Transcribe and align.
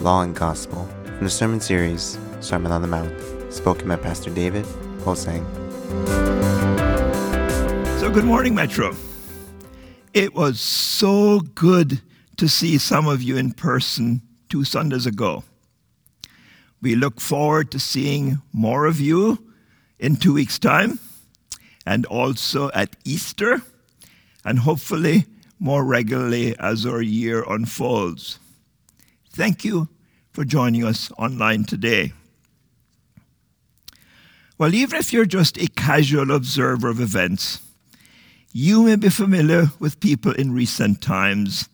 Law 0.00 0.22
and 0.22 0.34
Gospel 0.34 0.88
from 1.04 1.24
the 1.24 1.30
sermon 1.30 1.60
series 1.60 2.18
Sermon 2.40 2.70
on 2.70 2.82
the 2.82 2.88
Mount, 2.88 3.12
spoken 3.52 3.88
by 3.88 3.96
Pastor 3.96 4.30
David 4.30 4.64
Ho 5.02 5.14
Sang. 5.14 5.44
So, 7.98 8.08
good 8.08 8.24
morning, 8.24 8.54
Metro. 8.54 8.94
It 10.14 10.34
was 10.34 10.60
so 10.60 11.40
good 11.40 12.00
to 12.36 12.48
see 12.48 12.78
some 12.78 13.08
of 13.08 13.22
you 13.22 13.36
in 13.36 13.52
person 13.52 14.22
two 14.48 14.62
Sundays 14.62 15.04
ago. 15.04 15.42
We 16.80 16.94
look 16.94 17.20
forward 17.20 17.72
to 17.72 17.80
seeing 17.80 18.40
more 18.52 18.86
of 18.86 19.00
you 19.00 19.44
in 19.98 20.14
two 20.14 20.34
weeks' 20.34 20.60
time 20.60 21.00
and 21.84 22.06
also 22.06 22.70
at 22.72 22.94
Easter 23.04 23.62
and 24.44 24.60
hopefully 24.60 25.26
more 25.58 25.84
regularly 25.84 26.56
as 26.60 26.86
our 26.86 27.02
year 27.02 27.44
unfolds. 27.48 28.38
Thank 29.38 29.64
you 29.64 29.88
for 30.32 30.44
joining 30.44 30.84
us 30.84 31.12
online 31.16 31.62
today. 31.62 32.12
Well, 34.58 34.74
even 34.74 34.98
if 34.98 35.12
you're 35.12 35.26
just 35.26 35.56
a 35.62 35.68
casual 35.68 36.32
observer 36.32 36.88
of 36.88 37.00
events, 37.00 37.60
you 38.52 38.82
may 38.82 38.96
be 38.96 39.10
familiar 39.10 39.70
with 39.78 40.00
people 40.00 40.32
in 40.32 40.50
recent 40.50 41.00
times 41.00 41.68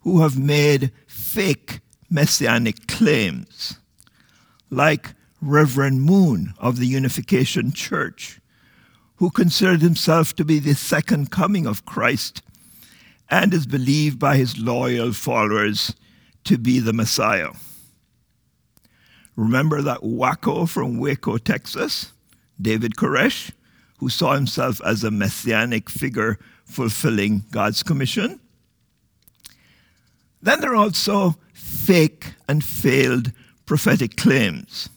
who 0.00 0.22
have 0.22 0.36
made 0.36 0.90
fake 1.06 1.78
messianic 2.10 2.88
claims, 2.88 3.78
like 4.68 5.14
Reverend 5.40 6.02
Moon 6.02 6.52
of 6.58 6.80
the 6.80 6.88
Unification 6.88 7.70
Church, 7.70 8.40
who 9.18 9.30
considered 9.30 9.82
himself 9.82 10.34
to 10.34 10.44
be 10.44 10.58
the 10.58 10.74
second 10.74 11.30
coming 11.30 11.64
of 11.64 11.86
Christ 11.86 12.42
and 13.30 13.54
is 13.54 13.68
believed 13.68 14.18
by 14.18 14.36
his 14.36 14.58
loyal 14.58 15.12
followers 15.12 15.94
to 16.44 16.58
be 16.58 16.78
the 16.78 16.92
Messiah. 16.92 17.50
Remember 19.36 19.82
that 19.82 20.00
wacko 20.00 20.68
from 20.68 20.98
Waco, 20.98 21.38
Texas, 21.38 22.12
David 22.60 22.96
Koresh, 22.96 23.50
who 23.98 24.08
saw 24.08 24.34
himself 24.34 24.80
as 24.84 25.02
a 25.02 25.10
messianic 25.10 25.90
figure 25.90 26.38
fulfilling 26.64 27.44
God's 27.50 27.82
commission? 27.82 28.40
Then 30.40 30.60
there 30.60 30.72
are 30.72 30.76
also 30.76 31.36
fake 31.52 32.34
and 32.46 32.62
failed 32.62 33.32
prophetic 33.66 34.16
claims, 34.16 34.88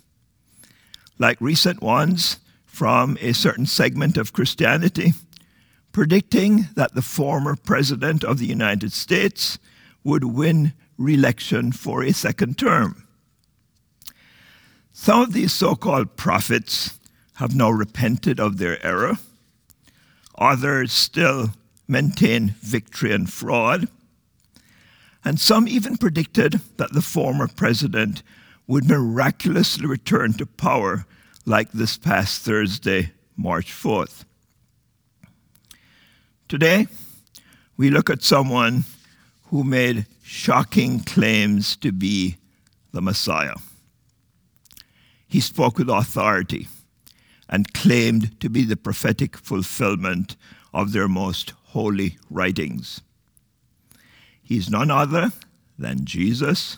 like 1.17 1.39
recent 1.39 1.81
ones 1.81 2.37
from 2.65 3.17
a 3.21 3.33
certain 3.33 3.65
segment 3.65 4.17
of 4.17 4.33
Christianity 4.33 5.13
predicting 5.97 6.67
that 6.75 6.93
the 6.93 7.01
former 7.01 7.55
president 7.55 8.23
of 8.23 8.37
the 8.37 8.45
United 8.45 8.93
States 8.93 9.57
would 10.03 10.23
win 10.23 10.71
re-election 10.97 11.71
for 11.71 12.03
a 12.03 12.11
second 12.11 12.57
term. 12.57 13.07
Some 14.91 15.21
of 15.21 15.33
these 15.33 15.53
so-called 15.53 16.15
prophets 16.15 16.97
have 17.35 17.55
now 17.55 17.69
repented 17.69 18.39
of 18.39 18.57
their 18.57 18.83
error. 18.85 19.17
Others 20.37 20.91
still 20.91 21.51
maintain 21.87 22.55
victory 22.61 23.13
and 23.13 23.31
fraud. 23.31 23.87
And 25.23 25.39
some 25.39 25.67
even 25.67 25.97
predicted 25.97 26.61
that 26.77 26.93
the 26.93 27.01
former 27.01 27.47
president 27.47 28.23
would 28.65 28.87
miraculously 28.87 29.85
return 29.85 30.33
to 30.33 30.45
power 30.45 31.05
like 31.45 31.71
this 31.71 31.97
past 31.97 32.41
Thursday, 32.41 33.11
March 33.35 33.71
4th. 33.71 34.25
Today, 36.47 36.87
we 37.77 37.89
look 37.89 38.09
at 38.09 38.23
someone 38.23 38.83
who 39.49 39.63
made 39.63 40.05
shocking 40.27 40.99
claims 40.99 41.77
to 41.77 41.89
be 41.89 42.35
the 42.91 43.01
Messiah. 43.01 43.55
He 45.25 45.39
spoke 45.39 45.77
with 45.77 45.89
authority 45.89 46.67
and 47.47 47.73
claimed 47.73 48.37
to 48.41 48.49
be 48.49 48.65
the 48.65 48.75
prophetic 48.75 49.37
fulfillment 49.37 50.35
of 50.73 50.91
their 50.91 51.07
most 51.07 51.53
holy 51.67 52.17
writings. 52.29 52.99
He's 54.43 54.69
none 54.69 54.91
other 54.91 55.31
than 55.79 56.03
Jesus, 56.03 56.77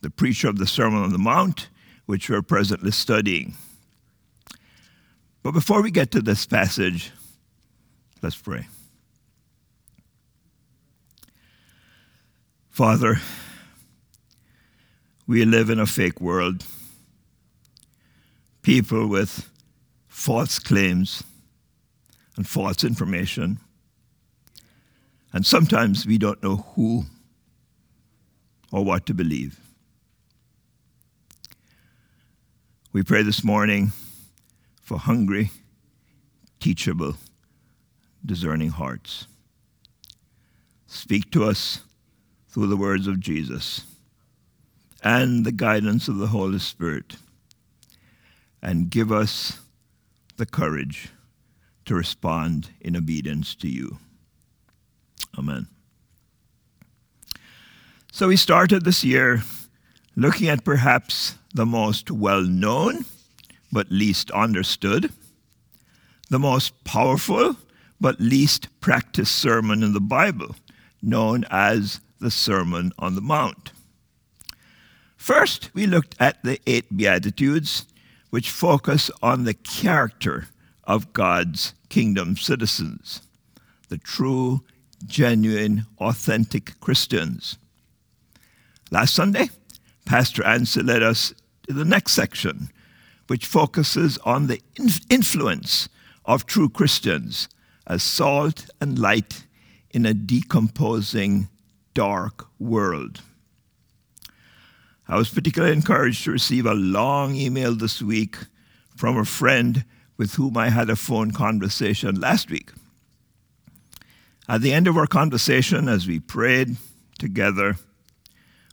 the 0.00 0.10
preacher 0.10 0.48
of 0.48 0.58
the 0.58 0.66
Sermon 0.66 1.02
on 1.02 1.12
the 1.12 1.18
Mount, 1.18 1.68
which 2.06 2.30
we're 2.30 2.42
presently 2.42 2.92
studying. 2.92 3.54
But 5.42 5.50
before 5.50 5.82
we 5.82 5.90
get 5.90 6.12
to 6.12 6.22
this 6.22 6.46
passage, 6.46 7.10
let's 8.22 8.36
pray. 8.36 8.68
Father, 12.74 13.20
we 15.28 15.44
live 15.44 15.70
in 15.70 15.78
a 15.78 15.86
fake 15.86 16.20
world. 16.20 16.64
People 18.62 19.06
with 19.06 19.48
false 20.08 20.58
claims 20.58 21.22
and 22.36 22.48
false 22.48 22.82
information. 22.82 23.60
And 25.32 25.46
sometimes 25.46 26.04
we 26.04 26.18
don't 26.18 26.42
know 26.42 26.66
who 26.74 27.04
or 28.72 28.84
what 28.84 29.06
to 29.06 29.14
believe. 29.14 29.60
We 32.92 33.04
pray 33.04 33.22
this 33.22 33.44
morning 33.44 33.92
for 34.82 34.98
hungry, 34.98 35.52
teachable, 36.58 37.18
discerning 38.26 38.70
hearts. 38.70 39.28
Speak 40.88 41.30
to 41.30 41.44
us 41.44 41.78
through 42.54 42.68
the 42.68 42.76
words 42.76 43.08
of 43.08 43.18
Jesus 43.18 43.84
and 45.02 45.44
the 45.44 45.50
guidance 45.50 46.06
of 46.06 46.18
the 46.18 46.28
Holy 46.28 46.60
Spirit, 46.60 47.16
and 48.62 48.88
give 48.88 49.10
us 49.10 49.58
the 50.36 50.46
courage 50.46 51.08
to 51.84 51.96
respond 51.96 52.70
in 52.80 52.96
obedience 52.96 53.56
to 53.56 53.68
you. 53.68 53.98
Amen. 55.36 55.66
So 58.12 58.28
we 58.28 58.36
started 58.36 58.84
this 58.84 59.02
year 59.02 59.42
looking 60.14 60.48
at 60.48 60.64
perhaps 60.64 61.34
the 61.52 61.66
most 61.66 62.08
well 62.08 62.42
known 62.42 63.04
but 63.72 63.90
least 63.90 64.30
understood, 64.30 65.12
the 66.30 66.38
most 66.38 66.84
powerful 66.84 67.56
but 68.00 68.20
least 68.20 68.68
practiced 68.80 69.34
sermon 69.34 69.82
in 69.82 69.92
the 69.92 70.00
Bible, 70.00 70.54
known 71.02 71.44
as 71.50 72.00
the 72.24 72.30
Sermon 72.30 72.90
on 72.98 73.14
the 73.14 73.20
Mount. 73.20 73.70
First, 75.14 75.70
we 75.74 75.86
looked 75.86 76.16
at 76.18 76.42
the 76.42 76.58
eight 76.66 76.96
Beatitudes, 76.96 77.84
which 78.30 78.50
focus 78.50 79.10
on 79.22 79.44
the 79.44 79.52
character 79.52 80.48
of 80.84 81.12
God's 81.12 81.74
kingdom 81.90 82.38
citizens, 82.38 83.20
the 83.90 83.98
true, 83.98 84.62
genuine, 85.06 85.86
authentic 85.98 86.80
Christians. 86.80 87.58
Last 88.90 89.14
Sunday, 89.14 89.50
Pastor 90.06 90.42
Ansel 90.46 90.84
led 90.84 91.02
us 91.02 91.34
to 91.66 91.74
the 91.74 91.84
next 91.84 92.12
section, 92.12 92.70
which 93.26 93.44
focuses 93.44 94.16
on 94.24 94.46
the 94.46 94.62
influence 95.10 95.90
of 96.24 96.46
true 96.46 96.70
Christians 96.70 97.48
as 97.86 98.02
salt 98.02 98.66
and 98.80 98.98
light 98.98 99.44
in 99.90 100.06
a 100.06 100.14
decomposing 100.14 101.48
dark 101.94 102.46
world. 102.58 103.22
I 105.06 105.16
was 105.16 105.28
particularly 105.28 105.74
encouraged 105.74 106.24
to 106.24 106.32
receive 106.32 106.66
a 106.66 106.74
long 106.74 107.34
email 107.34 107.74
this 107.74 108.02
week 108.02 108.36
from 108.96 109.16
a 109.16 109.24
friend 109.24 109.84
with 110.16 110.34
whom 110.34 110.56
I 110.56 110.70
had 110.70 110.90
a 110.90 110.96
phone 110.96 111.30
conversation 111.30 112.20
last 112.20 112.50
week. 112.50 112.70
At 114.48 114.60
the 114.60 114.72
end 114.72 114.86
of 114.86 114.96
our 114.96 115.06
conversation, 115.06 115.88
as 115.88 116.06
we 116.06 116.20
prayed 116.20 116.76
together, 117.18 117.76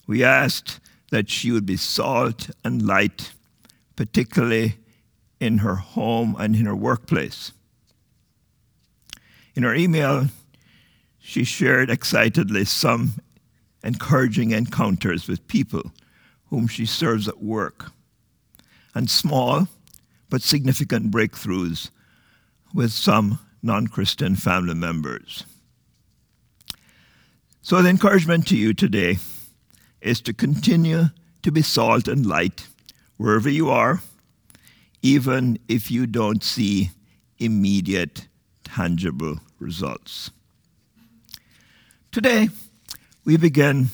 we 0.08 0.24
asked 0.24 0.79
that 1.12 1.29
she 1.29 1.52
would 1.52 1.66
be 1.66 1.78
salt 1.78 2.50
and 2.64 2.85
light, 2.85 3.34
particularly 3.96 4.78
in 5.40 5.59
her 5.59 5.76
home 5.76 6.35
and 6.40 6.56
in 6.56 6.66
her 6.66 6.76
workplace. 6.76 7.52
In 9.56 9.64
her 9.64 9.76
email, 9.76 10.28
she 11.22 11.44
shared 11.44 11.90
excitedly 11.90 12.66
some 12.66 13.14
encouraging 13.84 14.52
encounters 14.52 15.28
with 15.28 15.47
people 15.47 15.91
whom 16.50 16.68
she 16.68 16.85
serves 16.85 17.28
at 17.28 17.41
work, 17.41 17.91
and 18.94 19.09
small 19.09 19.68
but 20.29 20.41
significant 20.41 21.12
breakthroughs 21.12 21.90
with 22.73 22.91
some 22.91 23.40
non 23.62 23.88
Christian 23.88 24.35
family 24.35 24.73
members. 24.73 25.46
So, 27.62 27.82
the 27.82 27.90
encouragement 27.90 28.47
to 28.47 28.58
you 28.58 28.73
today 28.73 29.18
is 30.02 30.20
to 30.22 30.34
continue 30.34 31.06
to 31.44 31.52
be 31.52 31.62
salt 31.62 32.08
and 32.08 32.26
light 32.26 32.68
wherever 33.18 33.50
you 33.50 33.70
are, 33.70 34.02
even 35.02 35.59
if 35.68 35.91
you 35.91 36.08
don't 36.08 36.44
see 36.44 36.90
immediate, 37.38 38.28
tangible 38.64 39.40
results. 39.59 40.32
Today, 42.11 42.49
we 43.23 43.37
begin 43.37 43.90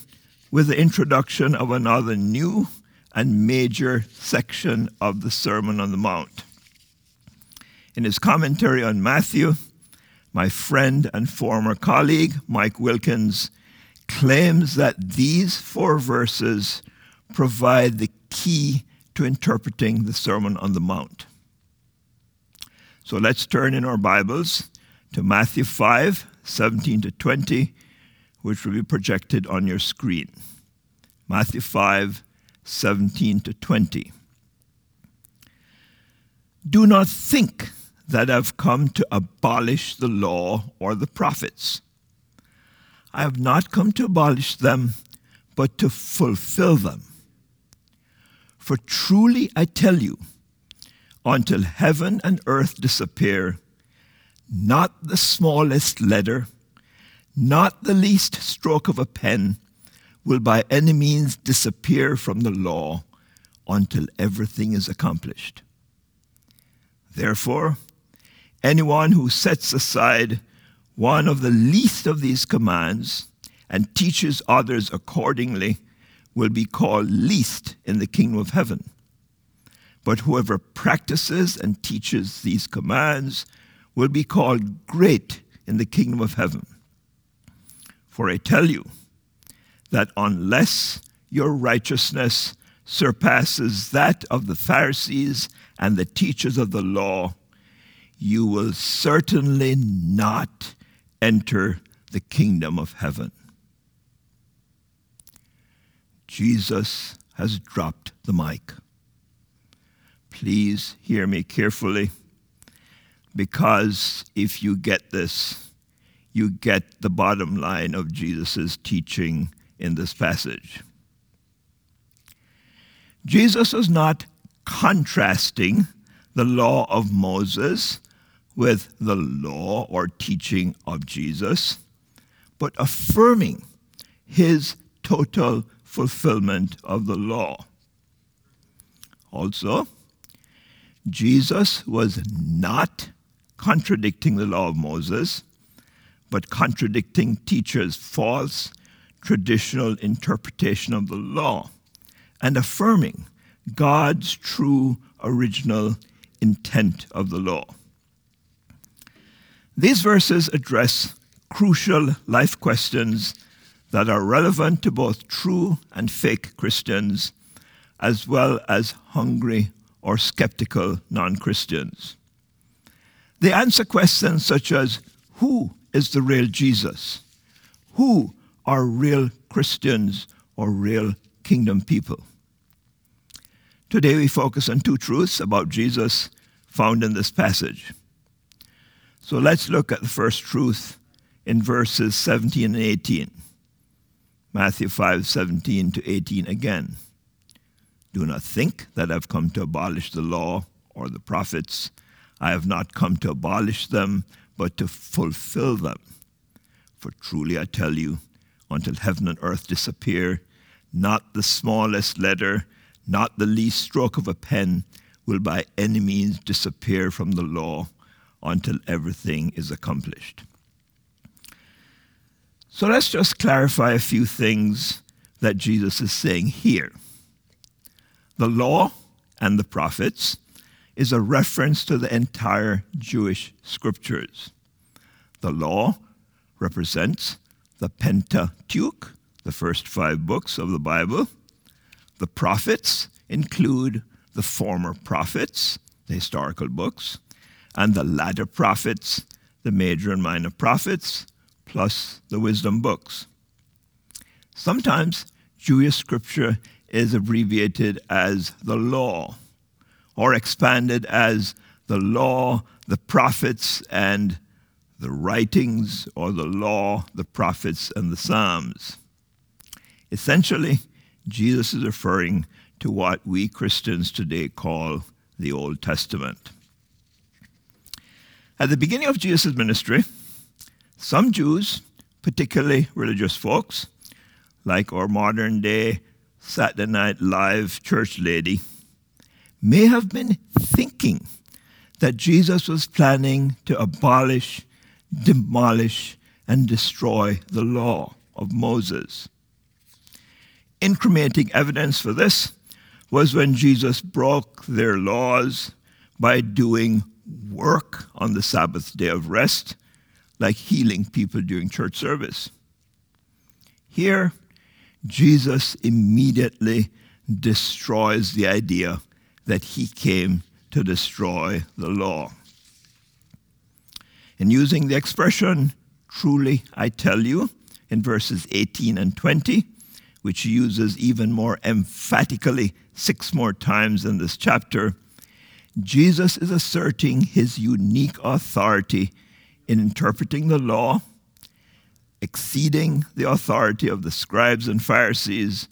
with 0.50 0.70
the 0.70 0.80
introduction 0.80 1.54
of 1.54 1.70
another 1.70 2.16
new 2.16 2.68
and 3.14 3.46
major 3.46 4.06
section 4.12 4.90
of 5.00 5.22
the 5.22 5.30
Sermon 5.30 5.80
on 5.80 5.92
the 5.92 5.98
Mount. 5.98 6.44
In 7.96 8.06
his 8.06 8.18
commentary 8.18 8.84
on 8.84 9.04
Matthew, 9.04 9.54
my 10.34 10.50
friend 10.50 11.12
and 11.14 11.30
former 11.30 11.76
colleague, 11.76 12.34
Mike 12.48 12.80
Wilkins, 12.80 13.52
claims 14.08 14.74
that 14.74 14.96
these 15.00 15.62
four 15.62 16.00
verses 16.00 16.82
provide 17.36 18.00
the 18.00 18.10
key 18.32 18.84
to 19.14 19.26
interpreting 19.26 20.06
the 20.06 20.14
Sermon 20.14 20.58
on 20.58 20.74
the 20.74 20.82
Mount. 20.82 21.28
So 23.04 23.18
let's 23.18 23.46
turn 23.46 23.76
in 23.76 23.86
our 23.86 23.96
Bibles 23.96 24.72
to 25.14 25.22
Matthew 25.22 25.66
5 25.66 26.26
17 26.44 27.02
to 27.02 27.12
20, 27.12 27.74
which 28.42 28.66
will 28.66 28.74
be 28.74 28.84
projected 28.84 29.48
on 29.48 29.68
your 29.68 29.80
screen. 29.80 30.30
Matthew 31.28 31.62
5 31.62 32.24
17 32.64 33.40
to 33.42 33.54
20. 33.54 34.12
Do 36.70 36.86
not 36.86 37.08
think 37.08 37.70
that 38.08 38.30
I've 38.30 38.58
come 38.58 38.90
to 38.90 39.08
abolish 39.12 39.96
the 39.96 40.08
law 40.08 40.66
or 40.80 40.96
the 40.96 41.08
prophets. 41.08 41.82
I 43.14 43.22
have 43.22 43.40
not 43.40 43.72
come 43.72 43.92
to 43.94 44.06
abolish 44.06 44.56
them, 44.58 44.94
but 45.56 45.78
to 45.78 45.90
fulfill 45.90 46.76
them. 46.76 47.04
For 48.58 48.78
truly 48.78 49.50
I 49.56 49.66
tell 49.66 49.98
you, 49.98 50.18
until 51.26 51.64
heaven 51.64 52.22
and 52.24 52.42
earth 52.48 52.80
disappear, 52.80 53.60
not 54.50 55.04
the 55.04 55.18
smallest 55.18 56.02
letter, 56.02 56.48
not 57.38 57.84
the 57.84 57.94
least 57.94 58.42
stroke 58.42 58.88
of 58.88 58.98
a 58.98 59.06
pen 59.06 59.58
will 60.26 60.40
by 60.40 60.64
any 60.72 60.92
means 60.92 61.38
disappear 61.38 62.18
from 62.18 62.40
the 62.40 62.50
law 62.50 63.04
until 63.68 64.08
everything 64.18 64.74
is 64.74 64.90
accomplished. 64.90 65.62
Therefore, 67.16 67.78
anyone 68.64 69.12
who 69.12 69.30
sets 69.30 69.72
aside 69.72 70.40
one 70.96 71.28
of 71.28 71.42
the 71.42 71.52
least 71.52 72.08
of 72.08 72.22
these 72.22 72.44
commands 72.44 73.28
and 73.70 73.94
teaches 73.94 74.42
others 74.48 74.92
accordingly 74.92 75.78
will 76.34 76.50
be 76.50 76.66
called 76.66 77.12
least 77.12 77.76
in 77.86 78.00
the 78.00 78.08
kingdom 78.08 78.40
of 78.40 78.50
heaven. 78.52 78.90
But 80.04 80.22
whoever 80.22 80.58
practices 80.58 81.56
and 81.56 81.82
teaches 81.84 82.42
these 82.42 82.66
commands 82.66 83.46
will 83.94 84.08
be 84.08 84.24
called 84.24 84.88
great 84.88 85.42
in 85.68 85.78
the 85.78 85.86
kingdom 85.86 86.20
of 86.22 86.34
heaven. 86.34 86.66
For 88.18 88.32
I 88.32 88.38
tell 88.38 88.66
you 88.66 88.84
that 89.92 90.10
unless 90.18 91.02
your 91.30 91.52
righteousness 91.52 92.56
surpasses 92.84 93.92
that 93.92 94.26
of 94.32 94.48
the 94.48 94.56
Pharisees 94.56 95.50
and 95.78 95.98
the 95.98 96.06
teachers 96.06 96.58
of 96.58 96.72
the 96.72 96.82
law, 96.82 97.36
you 98.18 98.44
will 98.48 98.74
certainly 98.74 99.76
not 99.78 100.74
enter 101.22 101.80
the 102.12 102.20
kingdom 102.20 102.80
of 102.80 102.94
heaven. 102.94 103.32
Jesus 106.28 107.20
has 107.36 107.60
dropped 107.60 108.14
the 108.24 108.34
mic. 108.34 108.74
Please 110.32 110.96
hear 111.02 111.28
me 111.28 111.44
carefully 111.44 112.10
because 113.36 114.26
if 114.36 114.64
you 114.64 114.76
get 114.76 115.12
this, 115.12 115.67
you 116.38 116.52
get 116.52 117.02
the 117.02 117.10
bottom 117.10 117.58
line 117.58 117.96
of 117.96 118.14
Jesus' 118.14 118.78
teaching 118.78 119.50
in 119.80 119.96
this 119.96 120.14
passage. 120.14 120.82
Jesus 123.26 123.74
is 123.74 123.90
not 123.90 124.26
contrasting 124.66 125.88
the 126.36 126.46
law 126.46 126.86
of 126.90 127.12
Moses 127.12 128.00
with 128.56 128.94
the 129.00 129.16
law 129.16 129.86
or 129.90 130.08
teaching 130.08 130.76
of 130.86 131.06
Jesus, 131.06 131.80
but 132.60 132.74
affirming 132.78 133.64
his 134.26 134.76
total 135.04 135.64
fulfillment 135.84 136.78
of 136.84 137.06
the 137.06 137.16
law. 137.16 137.66
Also, 139.32 139.88
Jesus 141.10 141.86
was 141.88 142.22
not 142.32 143.10
contradicting 143.58 144.36
the 144.36 144.46
law 144.46 144.70
of 144.70 144.76
Moses, 144.76 145.44
but 146.30 146.50
contradicting 146.50 147.38
teachers' 147.46 147.96
false 147.96 148.72
traditional 149.22 149.96
interpretation 150.00 150.94
of 150.94 151.08
the 151.08 151.16
law 151.16 151.70
and 152.42 152.58
affirming 152.58 153.26
God's 153.76 154.36
true 154.36 154.98
original 155.24 155.96
intent 156.42 157.08
of 157.12 157.30
the 157.30 157.38
law. 157.40 157.66
These 159.76 160.02
verses 160.02 160.48
address 160.50 161.16
crucial 161.50 162.16
life 162.26 162.60
questions 162.60 163.36
that 163.92 164.10
are 164.10 164.24
relevant 164.24 164.82
to 164.84 164.92
both 164.92 165.28
true 165.28 165.78
and 165.94 166.12
fake 166.12 166.56
Christians, 166.58 167.32
as 168.00 168.28
well 168.28 168.60
as 168.68 168.92
hungry 169.10 169.72
or 170.02 170.18
skeptical 170.18 171.00
non 171.10 171.36
Christians. 171.36 172.18
They 173.40 173.54
answer 173.54 173.86
questions 173.86 174.46
such 174.46 174.72
as 174.72 175.00
Who 175.36 175.72
is 175.98 176.12
the 176.12 176.22
real 176.22 176.46
Jesus? 176.46 177.22
Who 177.94 178.36
are 178.68 178.86
real 178.86 179.32
Christians 179.50 180.28
or 180.56 180.70
real 180.70 181.16
kingdom 181.44 181.82
people? 181.82 182.24
Today 183.90 184.16
we 184.16 184.28
focus 184.28 184.70
on 184.70 184.80
two 184.80 184.98
truths 184.98 185.40
about 185.40 185.70
Jesus 185.70 186.30
found 186.68 187.04
in 187.04 187.16
this 187.16 187.32
passage. 187.32 187.94
So 189.22 189.40
let's 189.40 189.70
look 189.70 189.92
at 189.92 190.02
the 190.02 190.08
first 190.08 190.44
truth 190.44 191.00
in 191.48 191.64
verses 191.64 192.16
17 192.16 192.66
and 192.66 192.76
18. 192.76 193.32
Matthew 194.54 194.90
5 194.90 195.26
17 195.26 195.92
to 195.94 196.10
18 196.10 196.48
again. 196.48 196.98
Do 198.14 198.26
not 198.26 198.44
think 198.44 198.86
that 198.94 199.12
I've 199.12 199.30
come 199.30 199.50
to 199.52 199.64
abolish 199.64 200.12
the 200.12 200.22
law 200.22 200.66
or 200.92 201.10
the 201.10 201.20
prophets. 201.20 201.90
I 202.40 202.52
have 202.52 202.68
not 202.68 202.94
come 202.94 203.18
to 203.18 203.32
abolish 203.32 203.88
them, 203.88 204.26
but 204.58 204.78
to 204.78 204.88
fulfill 204.88 205.78
them. 205.78 206.00
For 206.98 207.12
truly 207.22 207.58
I 207.58 207.66
tell 207.66 207.94
you, 207.94 208.20
until 208.70 208.96
heaven 208.96 209.28
and 209.28 209.38
earth 209.42 209.68
disappear, 209.68 210.42
not 210.92 211.34
the 211.34 211.44
smallest 211.44 212.20
letter, 212.20 212.66
not 213.08 213.38
the 213.38 213.46
least 213.46 213.82
stroke 213.82 214.18
of 214.18 214.28
a 214.28 214.34
pen 214.34 214.84
will 215.26 215.40
by 215.40 215.66
any 215.78 216.00
means 216.00 216.40
disappear 216.40 217.12
from 217.12 217.34
the 217.34 217.44
law 217.44 217.88
until 218.42 218.80
everything 218.88 219.54
is 219.56 219.72
accomplished. 219.72 220.44
So 222.70 222.88
let's 222.88 223.10
just 223.10 223.40
clarify 223.40 223.94
a 223.94 224.00
few 224.00 224.26
things 224.26 225.02
that 225.40 225.58
Jesus 225.58 226.02
is 226.02 226.12
saying 226.12 226.48
here. 226.48 226.92
The 228.38 228.48
law 228.48 228.92
and 229.40 229.58
the 229.58 229.64
prophets 229.64 230.38
is 230.96 231.12
a 231.12 231.22
reference 231.22 231.86
to 231.86 231.98
the 231.98 232.14
entire 232.14 232.84
Jewish 232.98 233.54
scriptures. 233.64 234.52
The 235.42 235.52
law 235.52 235.98
represents 236.60 237.38
the 237.80 237.90
Pentateuch, 237.90 239.14
the 239.44 239.52
first 239.52 239.88
five 239.88 240.26
books 240.26 240.58
of 240.58 240.72
the 240.72 240.80
Bible. 240.80 241.28
The 242.20 242.28
prophets 242.28 243.10
include 243.30 244.02
the 244.34 244.42
former 244.42 244.94
prophets, 244.94 245.78
the 246.08 246.16
historical 246.16 246.68
books, 246.68 247.20
and 247.76 247.94
the 247.94 248.04
latter 248.04 248.46
prophets, 248.46 249.26
the 249.64 249.72
major 249.72 250.12
and 250.12 250.24
minor 250.24 250.50
prophets, 250.50 251.28
plus 251.66 252.22
the 252.30 252.40
wisdom 252.40 252.82
books. 252.82 253.28
Sometimes 254.56 255.26
Jewish 255.58 255.96
scripture 255.96 256.58
is 256.88 257.14
abbreviated 257.14 258.00
as 258.10 258.52
the 258.64 258.76
law 258.76 259.36
or 260.16 260.34
expanded 260.34 261.06
as 261.06 261.54
the 261.86 261.98
law, 261.98 262.64
the 262.88 262.98
prophets, 262.98 263.82
and 263.90 264.40
the 265.00 265.12
writings, 265.12 266.08
or 266.16 266.32
the 266.32 266.46
law, 266.46 267.06
the 267.14 267.24
prophets, 267.24 267.92
and 267.96 268.12
the 268.12 268.18
Psalms. 268.18 268.98
Essentially, 270.12 270.80
Jesus 271.28 271.74
is 271.74 271.86
referring 271.86 272.46
to 272.80 272.90
what 272.90 273.26
we 273.26 273.48
Christians 273.48 274.12
today 274.12 274.50
call 274.50 275.04
the 275.38 275.52
Old 275.52 275.82
Testament. 275.82 276.52
At 278.60 278.70
the 278.70 278.78
beginning 278.78 279.08
of 279.08 279.20
Jesus' 279.20 279.56
ministry, 279.56 280.04
some 280.98 281.32
Jews, 281.32 281.82
particularly 282.24 282.88
religious 282.96 283.36
folks, 283.36 283.88
like 284.66 284.92
our 284.92 285.08
modern 285.08 285.62
day 285.62 286.02
Saturday 286.40 286.92
Night 286.92 287.22
Live 287.22 287.84
church 287.84 288.20
lady, 288.20 288.62
may 289.62 289.86
have 289.86 290.10
been 290.10 290.38
thinking 290.60 291.28
that 292.00 292.18
Jesus 292.18 292.68
was 292.68 292.88
planning 292.88 293.56
to 293.66 293.78
abolish, 293.80 294.62
demolish, 295.14 296.18
and 296.48 296.68
destroy 296.68 297.40
the 297.52 297.64
law 297.64 298.16
of 298.36 298.54
Moses. 298.54 299.28
incriminating 300.82 301.52
evidence 301.54 302.00
for 302.00 302.14
this 302.14 302.54
was 303.10 303.34
when 303.34 303.54
Jesus 303.54 304.02
broke 304.02 304.66
their 304.66 304.98
laws 304.98 305.72
by 306.20 306.42
doing 306.42 307.04
work 307.52 308.06
on 308.16 308.34
the 308.34 308.42
Sabbath 308.42 308.96
day 308.96 309.08
of 309.08 309.30
rest, 309.30 309.76
like 310.40 310.56
healing 310.56 311.06
people 311.06 311.42
during 311.42 311.70
church 311.70 311.96
service. 311.96 312.52
Here, 313.90 314.34
Jesus 315.06 315.76
immediately 315.76 316.90
destroys 317.40 318.34
the 318.34 318.48
idea 318.48 319.02
that 319.46 319.64
he 319.64 319.88
came 319.88 320.44
to 320.72 320.84
destroy 320.84 321.64
the 321.78 321.90
law. 321.90 322.32
In 324.38 324.52
using 324.52 324.88
the 324.88 324.96
expression, 324.96 325.74
truly 326.10 326.64
I 326.76 326.90
tell 326.90 327.22
you, 327.22 327.50
in 327.90 328.04
verses 328.04 328.48
18 328.52 328.98
and 328.98 329.16
20, 329.16 329.66
which 330.22 330.42
he 330.42 330.50
uses 330.50 330.98
even 330.98 331.32
more 331.32 331.58
emphatically 331.64 332.74
six 332.94 333.34
more 333.34 333.54
times 333.54 334.06
in 334.06 334.18
this 334.18 334.38
chapter, 334.38 334.96
Jesus 335.80 336.38
is 336.38 336.52
asserting 336.52 337.22
his 337.22 337.60
unique 337.60 338.18
authority 338.24 339.12
in 339.68 339.80
interpreting 339.80 340.48
the 340.48 340.58
law, 340.58 341.02
exceeding 342.22 343.06
the 343.16 343.30
authority 343.30 343.88
of 343.88 344.02
the 344.02 344.12
scribes 344.12 344.68
and 344.68 344.84
Pharisees 344.84 345.68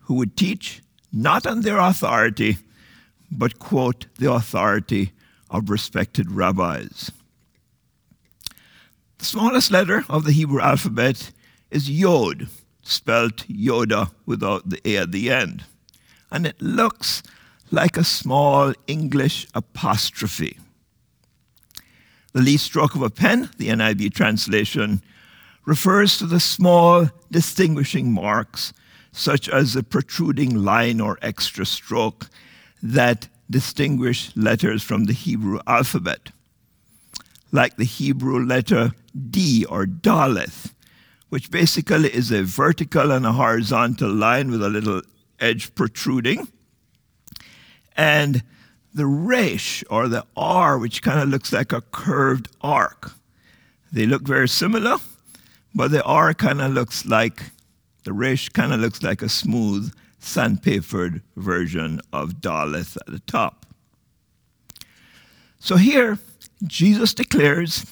who 0.00 0.14
would 0.14 0.36
teach 0.36 0.82
not 1.12 1.46
on 1.46 1.60
their 1.60 1.78
authority, 1.78 2.58
but 3.30 3.58
quote 3.58 4.06
the 4.18 4.32
authority 4.32 5.12
of 5.50 5.70
respected 5.70 6.30
rabbis. 6.32 7.10
The 9.22 9.26
smallest 9.26 9.70
letter 9.70 10.04
of 10.08 10.24
the 10.24 10.32
Hebrew 10.32 10.60
alphabet 10.60 11.30
is 11.70 11.88
Yod, 11.88 12.48
spelled 12.82 13.36
Yoda 13.46 14.10
without 14.26 14.68
the 14.68 14.80
A 14.84 14.96
at 14.96 15.12
the 15.12 15.30
end. 15.30 15.62
And 16.32 16.44
it 16.44 16.60
looks 16.60 17.22
like 17.70 17.96
a 17.96 18.02
small 18.02 18.74
English 18.88 19.46
apostrophe. 19.54 20.58
The 22.32 22.40
least 22.40 22.64
stroke 22.64 22.96
of 22.96 23.02
a 23.02 23.10
pen, 23.10 23.48
the 23.58 23.68
NIV 23.68 24.12
translation, 24.12 25.02
refers 25.66 26.18
to 26.18 26.26
the 26.26 26.40
small 26.40 27.08
distinguishing 27.30 28.10
marks, 28.10 28.72
such 29.12 29.48
as 29.48 29.76
a 29.76 29.84
protruding 29.84 30.64
line 30.64 31.00
or 31.00 31.20
extra 31.22 31.64
stroke, 31.64 32.28
that 32.82 33.28
distinguish 33.48 34.32
letters 34.34 34.82
from 34.82 35.04
the 35.04 35.12
Hebrew 35.12 35.60
alphabet. 35.68 36.32
Like 37.52 37.76
the 37.76 37.84
Hebrew 37.84 38.44
letter 38.44 38.92
D 39.30 39.64
or 39.66 39.84
Daleth, 39.84 40.72
which 41.28 41.50
basically 41.50 42.12
is 42.12 42.32
a 42.32 42.42
vertical 42.42 43.12
and 43.12 43.26
a 43.26 43.32
horizontal 43.32 44.12
line 44.12 44.50
with 44.50 44.62
a 44.62 44.70
little 44.70 45.02
edge 45.38 45.74
protruding. 45.74 46.48
And 47.94 48.42
the 48.94 49.06
resh 49.06 49.84
or 49.90 50.08
the 50.08 50.24
R, 50.36 50.78
which 50.78 51.02
kind 51.02 51.20
of 51.20 51.28
looks 51.28 51.52
like 51.52 51.72
a 51.72 51.82
curved 51.82 52.48
arc. 52.60 53.12
They 53.92 54.06
look 54.06 54.22
very 54.22 54.48
similar, 54.48 54.96
but 55.74 55.90
the 55.90 56.02
R 56.04 56.32
kind 56.34 56.60
of 56.62 56.72
looks 56.72 57.04
like, 57.04 57.42
the 58.04 58.12
resh 58.12 58.48
kind 58.48 58.72
of 58.72 58.80
looks 58.80 59.02
like 59.02 59.22
a 59.22 59.28
smooth, 59.28 59.92
sandpapered 60.18 61.20
version 61.36 62.00
of 62.12 62.40
Daleth 62.40 62.96
at 62.96 63.06
the 63.06 63.20
top. 63.20 63.66
So 65.58 65.76
here, 65.76 66.18
Jesus 66.64 67.14
declares 67.14 67.86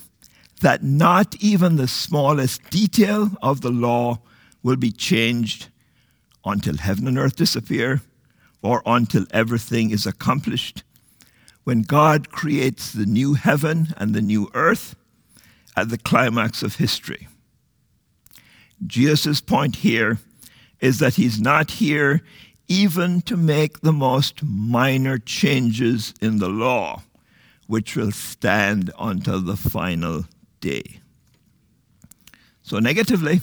that 0.60 0.82
not 0.82 1.34
even 1.40 1.76
the 1.76 1.88
smallest 1.88 2.68
detail 2.70 3.30
of 3.42 3.60
the 3.62 3.70
law 3.70 4.20
will 4.62 4.76
be 4.76 4.92
changed 4.92 5.68
until 6.44 6.76
heaven 6.76 7.06
and 7.06 7.18
earth 7.18 7.36
disappear 7.36 8.02
or 8.62 8.82
until 8.86 9.26
everything 9.30 9.90
is 9.90 10.06
accomplished. 10.06 10.82
When 11.64 11.82
God 11.82 12.30
creates 12.30 12.92
the 12.92 13.06
new 13.06 13.34
heaven 13.34 13.88
and 13.96 14.14
the 14.14 14.22
new 14.22 14.50
earth 14.54 14.94
at 15.76 15.88
the 15.88 15.98
climax 15.98 16.62
of 16.62 16.76
history. 16.76 17.28
Jesus' 18.86 19.40
point 19.40 19.76
here 19.76 20.18
is 20.80 20.98
that 20.98 21.14
he's 21.14 21.40
not 21.40 21.72
here 21.72 22.22
even 22.68 23.20
to 23.22 23.36
make 23.36 23.80
the 23.80 23.92
most 23.92 24.42
minor 24.42 25.18
changes 25.18 26.14
in 26.20 26.38
the 26.38 26.48
law, 26.48 27.02
which 27.70 27.94
will 27.94 28.10
stand 28.10 28.90
until 28.98 29.40
the 29.40 29.56
final 29.56 30.24
day. 30.60 30.98
So, 32.62 32.80
negatively, 32.80 33.42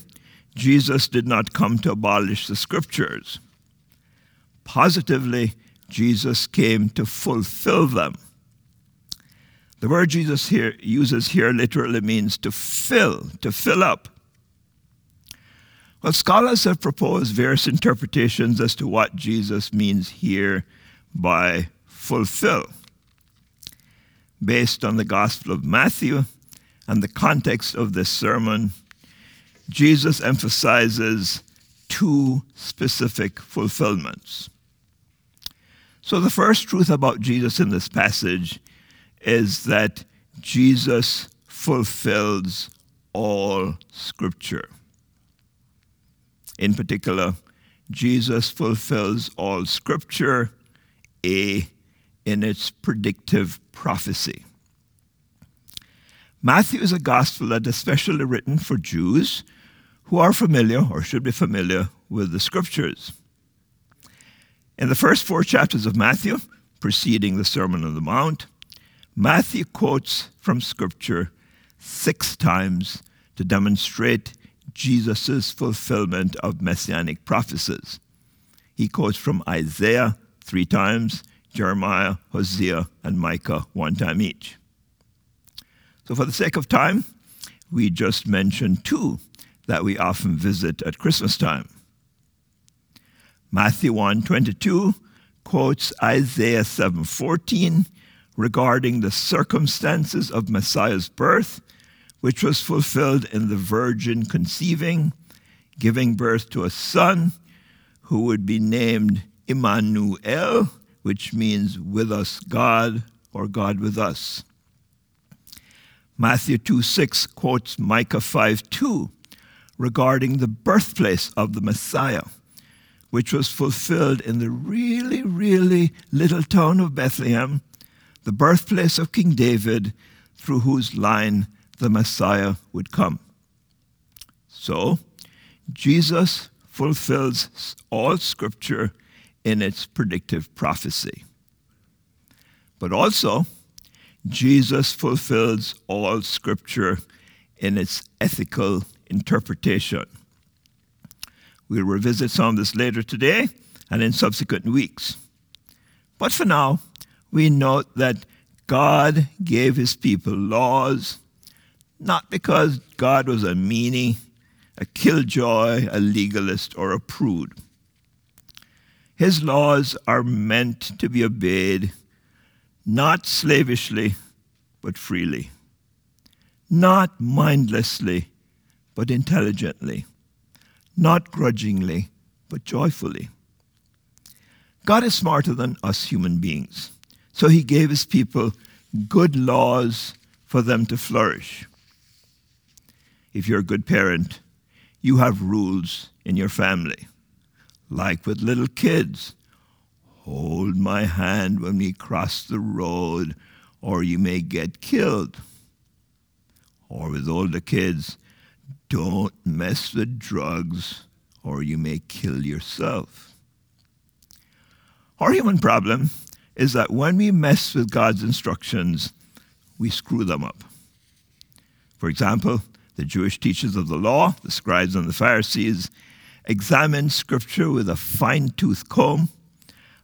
Jesus 0.53 1.07
did 1.07 1.25
not 1.25 1.53
come 1.53 1.77
to 1.79 1.91
abolish 1.91 2.47
the 2.47 2.55
scriptures. 2.57 3.39
Positively, 4.65 5.53
Jesus 5.87 6.45
came 6.45 6.89
to 6.89 7.05
fulfill 7.05 7.87
them. 7.87 8.15
The 9.79 9.87
word 9.87 10.09
Jesus 10.09 10.49
here 10.49 10.75
uses 10.81 11.29
here 11.29 11.53
literally 11.53 12.01
means 12.01 12.37
to 12.39 12.51
fill, 12.51 13.29
to 13.39 13.53
fill 13.53 13.81
up. 13.81 14.09
Well, 16.03 16.11
scholars 16.11 16.65
have 16.65 16.81
proposed 16.81 17.33
various 17.33 17.65
interpretations 17.65 18.59
as 18.59 18.75
to 18.75 18.89
what 18.89 19.15
Jesus 19.15 19.71
means 19.71 20.09
here 20.09 20.65
by 21.15 21.69
fulfill. 21.85 22.65
Based 24.43 24.85
on 24.85 24.97
the 24.97 25.05
Gospel 25.05 25.51
of 25.51 25.63
Matthew 25.63 26.25
and 26.87 27.01
the 27.01 27.07
context 27.07 27.75
of 27.75 27.93
this 27.93 28.09
sermon, 28.09 28.71
Jesus 29.69 30.21
emphasizes 30.21 31.43
two 31.89 32.43
specific 32.55 33.39
fulfillments. 33.39 34.49
So, 36.01 36.19
the 36.19 36.29
first 36.29 36.67
truth 36.67 36.89
about 36.89 37.19
Jesus 37.19 37.59
in 37.59 37.69
this 37.69 37.89
passage 37.89 38.59
is 39.21 39.65
that 39.65 40.05
Jesus 40.39 41.27
fulfills 41.47 42.69
all 43.13 43.75
Scripture. 43.91 44.69
In 46.59 46.73
particular, 46.73 47.33
Jesus 47.91 48.49
fulfills 48.49 49.29
all 49.37 49.65
Scripture, 49.65 50.51
A, 51.25 51.67
in 52.27 52.43
its 52.43 52.71
predictive 52.71 53.57
prophecy. 53.71 54.43
Matthew 56.43 56.81
is 56.81 56.91
a 56.91 56.99
gospel 56.99 57.47
that 57.47 57.65
is 57.65 57.77
specially 57.77 58.25
written 58.25 58.57
for 58.57 58.75
Jews 58.75 59.45
who 60.03 60.17
are 60.17 60.33
familiar 60.33 60.83
or 60.91 61.01
should 61.01 61.23
be 61.23 61.31
familiar 61.31 61.87
with 62.09 62.33
the 62.33 62.41
scriptures. 62.41 63.13
In 64.77 64.89
the 64.89 64.95
first 64.95 65.23
four 65.23 65.41
chapters 65.41 65.85
of 65.85 65.95
Matthew, 65.95 66.39
preceding 66.81 67.37
the 67.37 67.45
Sermon 67.45 67.85
on 67.85 67.95
the 67.95 68.01
Mount, 68.01 68.47
Matthew 69.15 69.63
quotes 69.63 70.27
from 70.41 70.59
scripture 70.59 71.31
six 71.79 72.35
times 72.35 73.03
to 73.37 73.45
demonstrate 73.45 74.33
Jesus' 74.73 75.49
fulfillment 75.51 76.35
of 76.43 76.61
messianic 76.61 77.23
prophecies. 77.23 78.01
He 78.75 78.89
quotes 78.89 79.17
from 79.17 79.43
Isaiah 79.47 80.17
three 80.43 80.65
times, 80.65 81.23
Jeremiah, 81.57 82.17
Hosea, 82.33 82.87
and 83.03 83.19
Micah 83.19 83.65
one 83.73 83.95
time 83.95 84.21
each. 84.21 84.57
So, 86.07 86.13
for 86.13 86.23
the 86.23 86.31
sake 86.31 86.55
of 86.55 86.69
time, 86.69 87.03
we 87.71 87.89
just 87.89 88.27
mention 88.27 88.77
two 88.77 89.17
that 89.65 89.83
we 89.83 89.97
often 89.97 90.37
visit 90.37 90.83
at 90.83 90.99
Christmas 90.99 91.35
time. 91.35 91.67
Matthew 93.51 93.91
1:22 93.91 94.93
quotes 95.43 95.91
Isaiah 96.03 96.63
7:14 96.63 97.87
regarding 98.35 98.99
the 98.99 99.09
circumstances 99.09 100.29
of 100.29 100.49
Messiah's 100.49 101.09
birth, 101.09 101.59
which 102.19 102.43
was 102.43 102.61
fulfilled 102.61 103.25
in 103.33 103.49
the 103.49 103.57
virgin 103.57 104.27
conceiving, 104.27 105.11
giving 105.79 106.13
birth 106.13 106.51
to 106.51 106.65
a 106.65 106.69
son 106.69 107.31
who 108.01 108.25
would 108.25 108.45
be 108.45 108.59
named 108.59 109.23
Immanuel, 109.47 110.69
which 111.07 111.33
means 111.33 111.79
with 111.79 112.11
us 112.11 112.41
God 112.41 113.01
or 113.31 113.47
God 113.47 113.79
with 113.79 113.97
us. 113.97 114.43
Matthew 116.17 116.57
2 116.57 116.81
6 116.81 117.27
quotes 117.27 117.79
Micah 117.79 118.19
5 118.19 118.69
2 118.69 119.09
regarding 119.77 120.37
the 120.37 120.49
birthplace 120.49 121.31
of 121.37 121.53
the 121.53 121.61
Messiah, 121.61 122.23
which 123.09 123.31
was 123.31 123.47
fulfilled 123.47 124.19
in 124.19 124.39
the 124.39 124.49
really, 124.49 125.23
really 125.23 125.93
little 126.11 126.43
town 126.43 126.81
of 126.81 126.93
Bethlehem, 126.93 127.61
the 128.25 128.33
birthplace 128.33 128.99
of 128.99 129.13
King 129.13 129.29
David, 129.29 129.93
through 130.35 130.59
whose 130.59 130.97
line 130.97 131.47
the 131.77 131.89
Messiah 131.89 132.55
would 132.73 132.91
come. 132.91 133.19
So, 134.49 134.99
Jesus 135.71 136.49
fulfills 136.67 137.77
all 137.89 138.17
scripture 138.17 138.91
in 139.47 139.61
its 139.61 139.85
predictive 139.85 140.53
prophecy. 140.55 141.23
But 142.79 142.91
also, 142.91 143.45
Jesus 144.27 144.91
fulfills 144.91 145.73
all 145.87 146.21
scripture 146.21 146.97
in 147.55 147.77
its 147.77 148.03
ethical 148.19 148.83
interpretation. 149.09 150.03
We'll 151.69 151.85
revisit 151.85 152.29
some 152.29 152.49
of 152.49 152.55
this 152.57 152.75
later 152.75 153.01
today 153.01 153.47
and 153.89 154.03
in 154.03 154.11
subsequent 154.11 154.65
weeks. 154.65 155.15
But 156.17 156.33
for 156.33 156.43
now, 156.43 156.79
we 157.31 157.49
note 157.49 157.95
that 157.95 158.25
God 158.67 159.29
gave 159.41 159.77
his 159.77 159.95
people 159.95 160.33
laws, 160.33 161.19
not 162.01 162.29
because 162.29 162.79
God 162.97 163.29
was 163.29 163.45
a 163.45 163.53
meanie, 163.53 164.17
a 164.77 164.85
killjoy, 164.85 165.87
a 165.89 166.01
legalist, 166.01 166.77
or 166.77 166.91
a 166.91 166.99
prude. 166.99 167.53
His 169.17 169.43
laws 169.43 169.97
are 170.07 170.21
meant 170.21 170.99
to 170.99 171.09
be 171.09 171.23
obeyed, 171.23 171.91
not 172.85 173.25
slavishly, 173.25 174.13
but 174.83 174.95
freely, 174.95 175.49
not 176.69 177.19
mindlessly, 177.19 178.29
but 178.93 179.09
intelligently, 179.09 180.05
not 180.95 181.31
grudgingly, 181.31 182.09
but 182.47 182.63
joyfully. 182.63 183.29
God 184.85 185.03
is 185.03 185.15
smarter 185.15 185.55
than 185.55 185.77
us 185.81 186.05
human 186.05 186.37
beings, 186.37 186.91
so 187.33 187.47
he 187.47 187.63
gave 187.63 187.89
his 187.89 188.05
people 188.05 188.53
good 189.07 189.35
laws 189.35 190.13
for 190.45 190.61
them 190.61 190.85
to 190.85 190.95
flourish. 190.95 191.67
If 193.33 193.47
you're 193.47 193.59
a 193.59 193.63
good 193.63 193.87
parent, 193.87 194.41
you 195.01 195.17
have 195.17 195.41
rules 195.41 196.09
in 196.23 196.37
your 196.37 196.49
family, 196.49 197.07
like 197.89 198.25
with 198.25 198.41
little 198.41 198.67
kids. 198.67 199.35
Hold 200.23 200.75
my 200.75 201.05
hand 201.05 201.61
when 201.61 201.77
we 201.77 201.93
cross 201.93 202.43
the 202.43 202.59
road, 202.59 203.35
or 203.81 204.03
you 204.03 204.19
may 204.19 204.41
get 204.41 204.81
killed. 204.81 205.37
Or 206.89 207.09
with 207.09 207.27
older 207.27 207.59
kids, 207.59 208.17
don't 208.89 209.33
mess 209.45 209.93
with 209.93 210.19
drugs, 210.19 211.03
or 211.43 211.63
you 211.63 211.77
may 211.77 211.99
kill 211.99 212.45
yourself. 212.45 213.33
Our 215.19 215.31
human 215.31 215.57
problem 215.57 216.09
is 216.55 216.73
that 216.73 216.91
when 216.91 217.17
we 217.17 217.31
mess 217.31 217.73
with 217.73 217.91
God's 217.91 218.23
instructions, 218.23 219.13
we 219.77 219.89
screw 219.89 220.23
them 220.23 220.43
up. 220.43 220.63
For 221.97 222.09
example, 222.09 222.61
the 222.95 223.05
Jewish 223.05 223.39
teachers 223.39 223.75
of 223.75 223.87
the 223.87 223.97
law, 223.97 224.35
the 224.43 224.51
scribes 224.51 224.95
and 224.95 225.07
the 225.07 225.13
Pharisees, 225.13 225.89
examined 226.47 227.11
Scripture 227.11 227.69
with 227.69 227.89
a 227.89 227.95
fine 227.95 228.49
tooth 228.49 228.87
comb, 228.89 229.29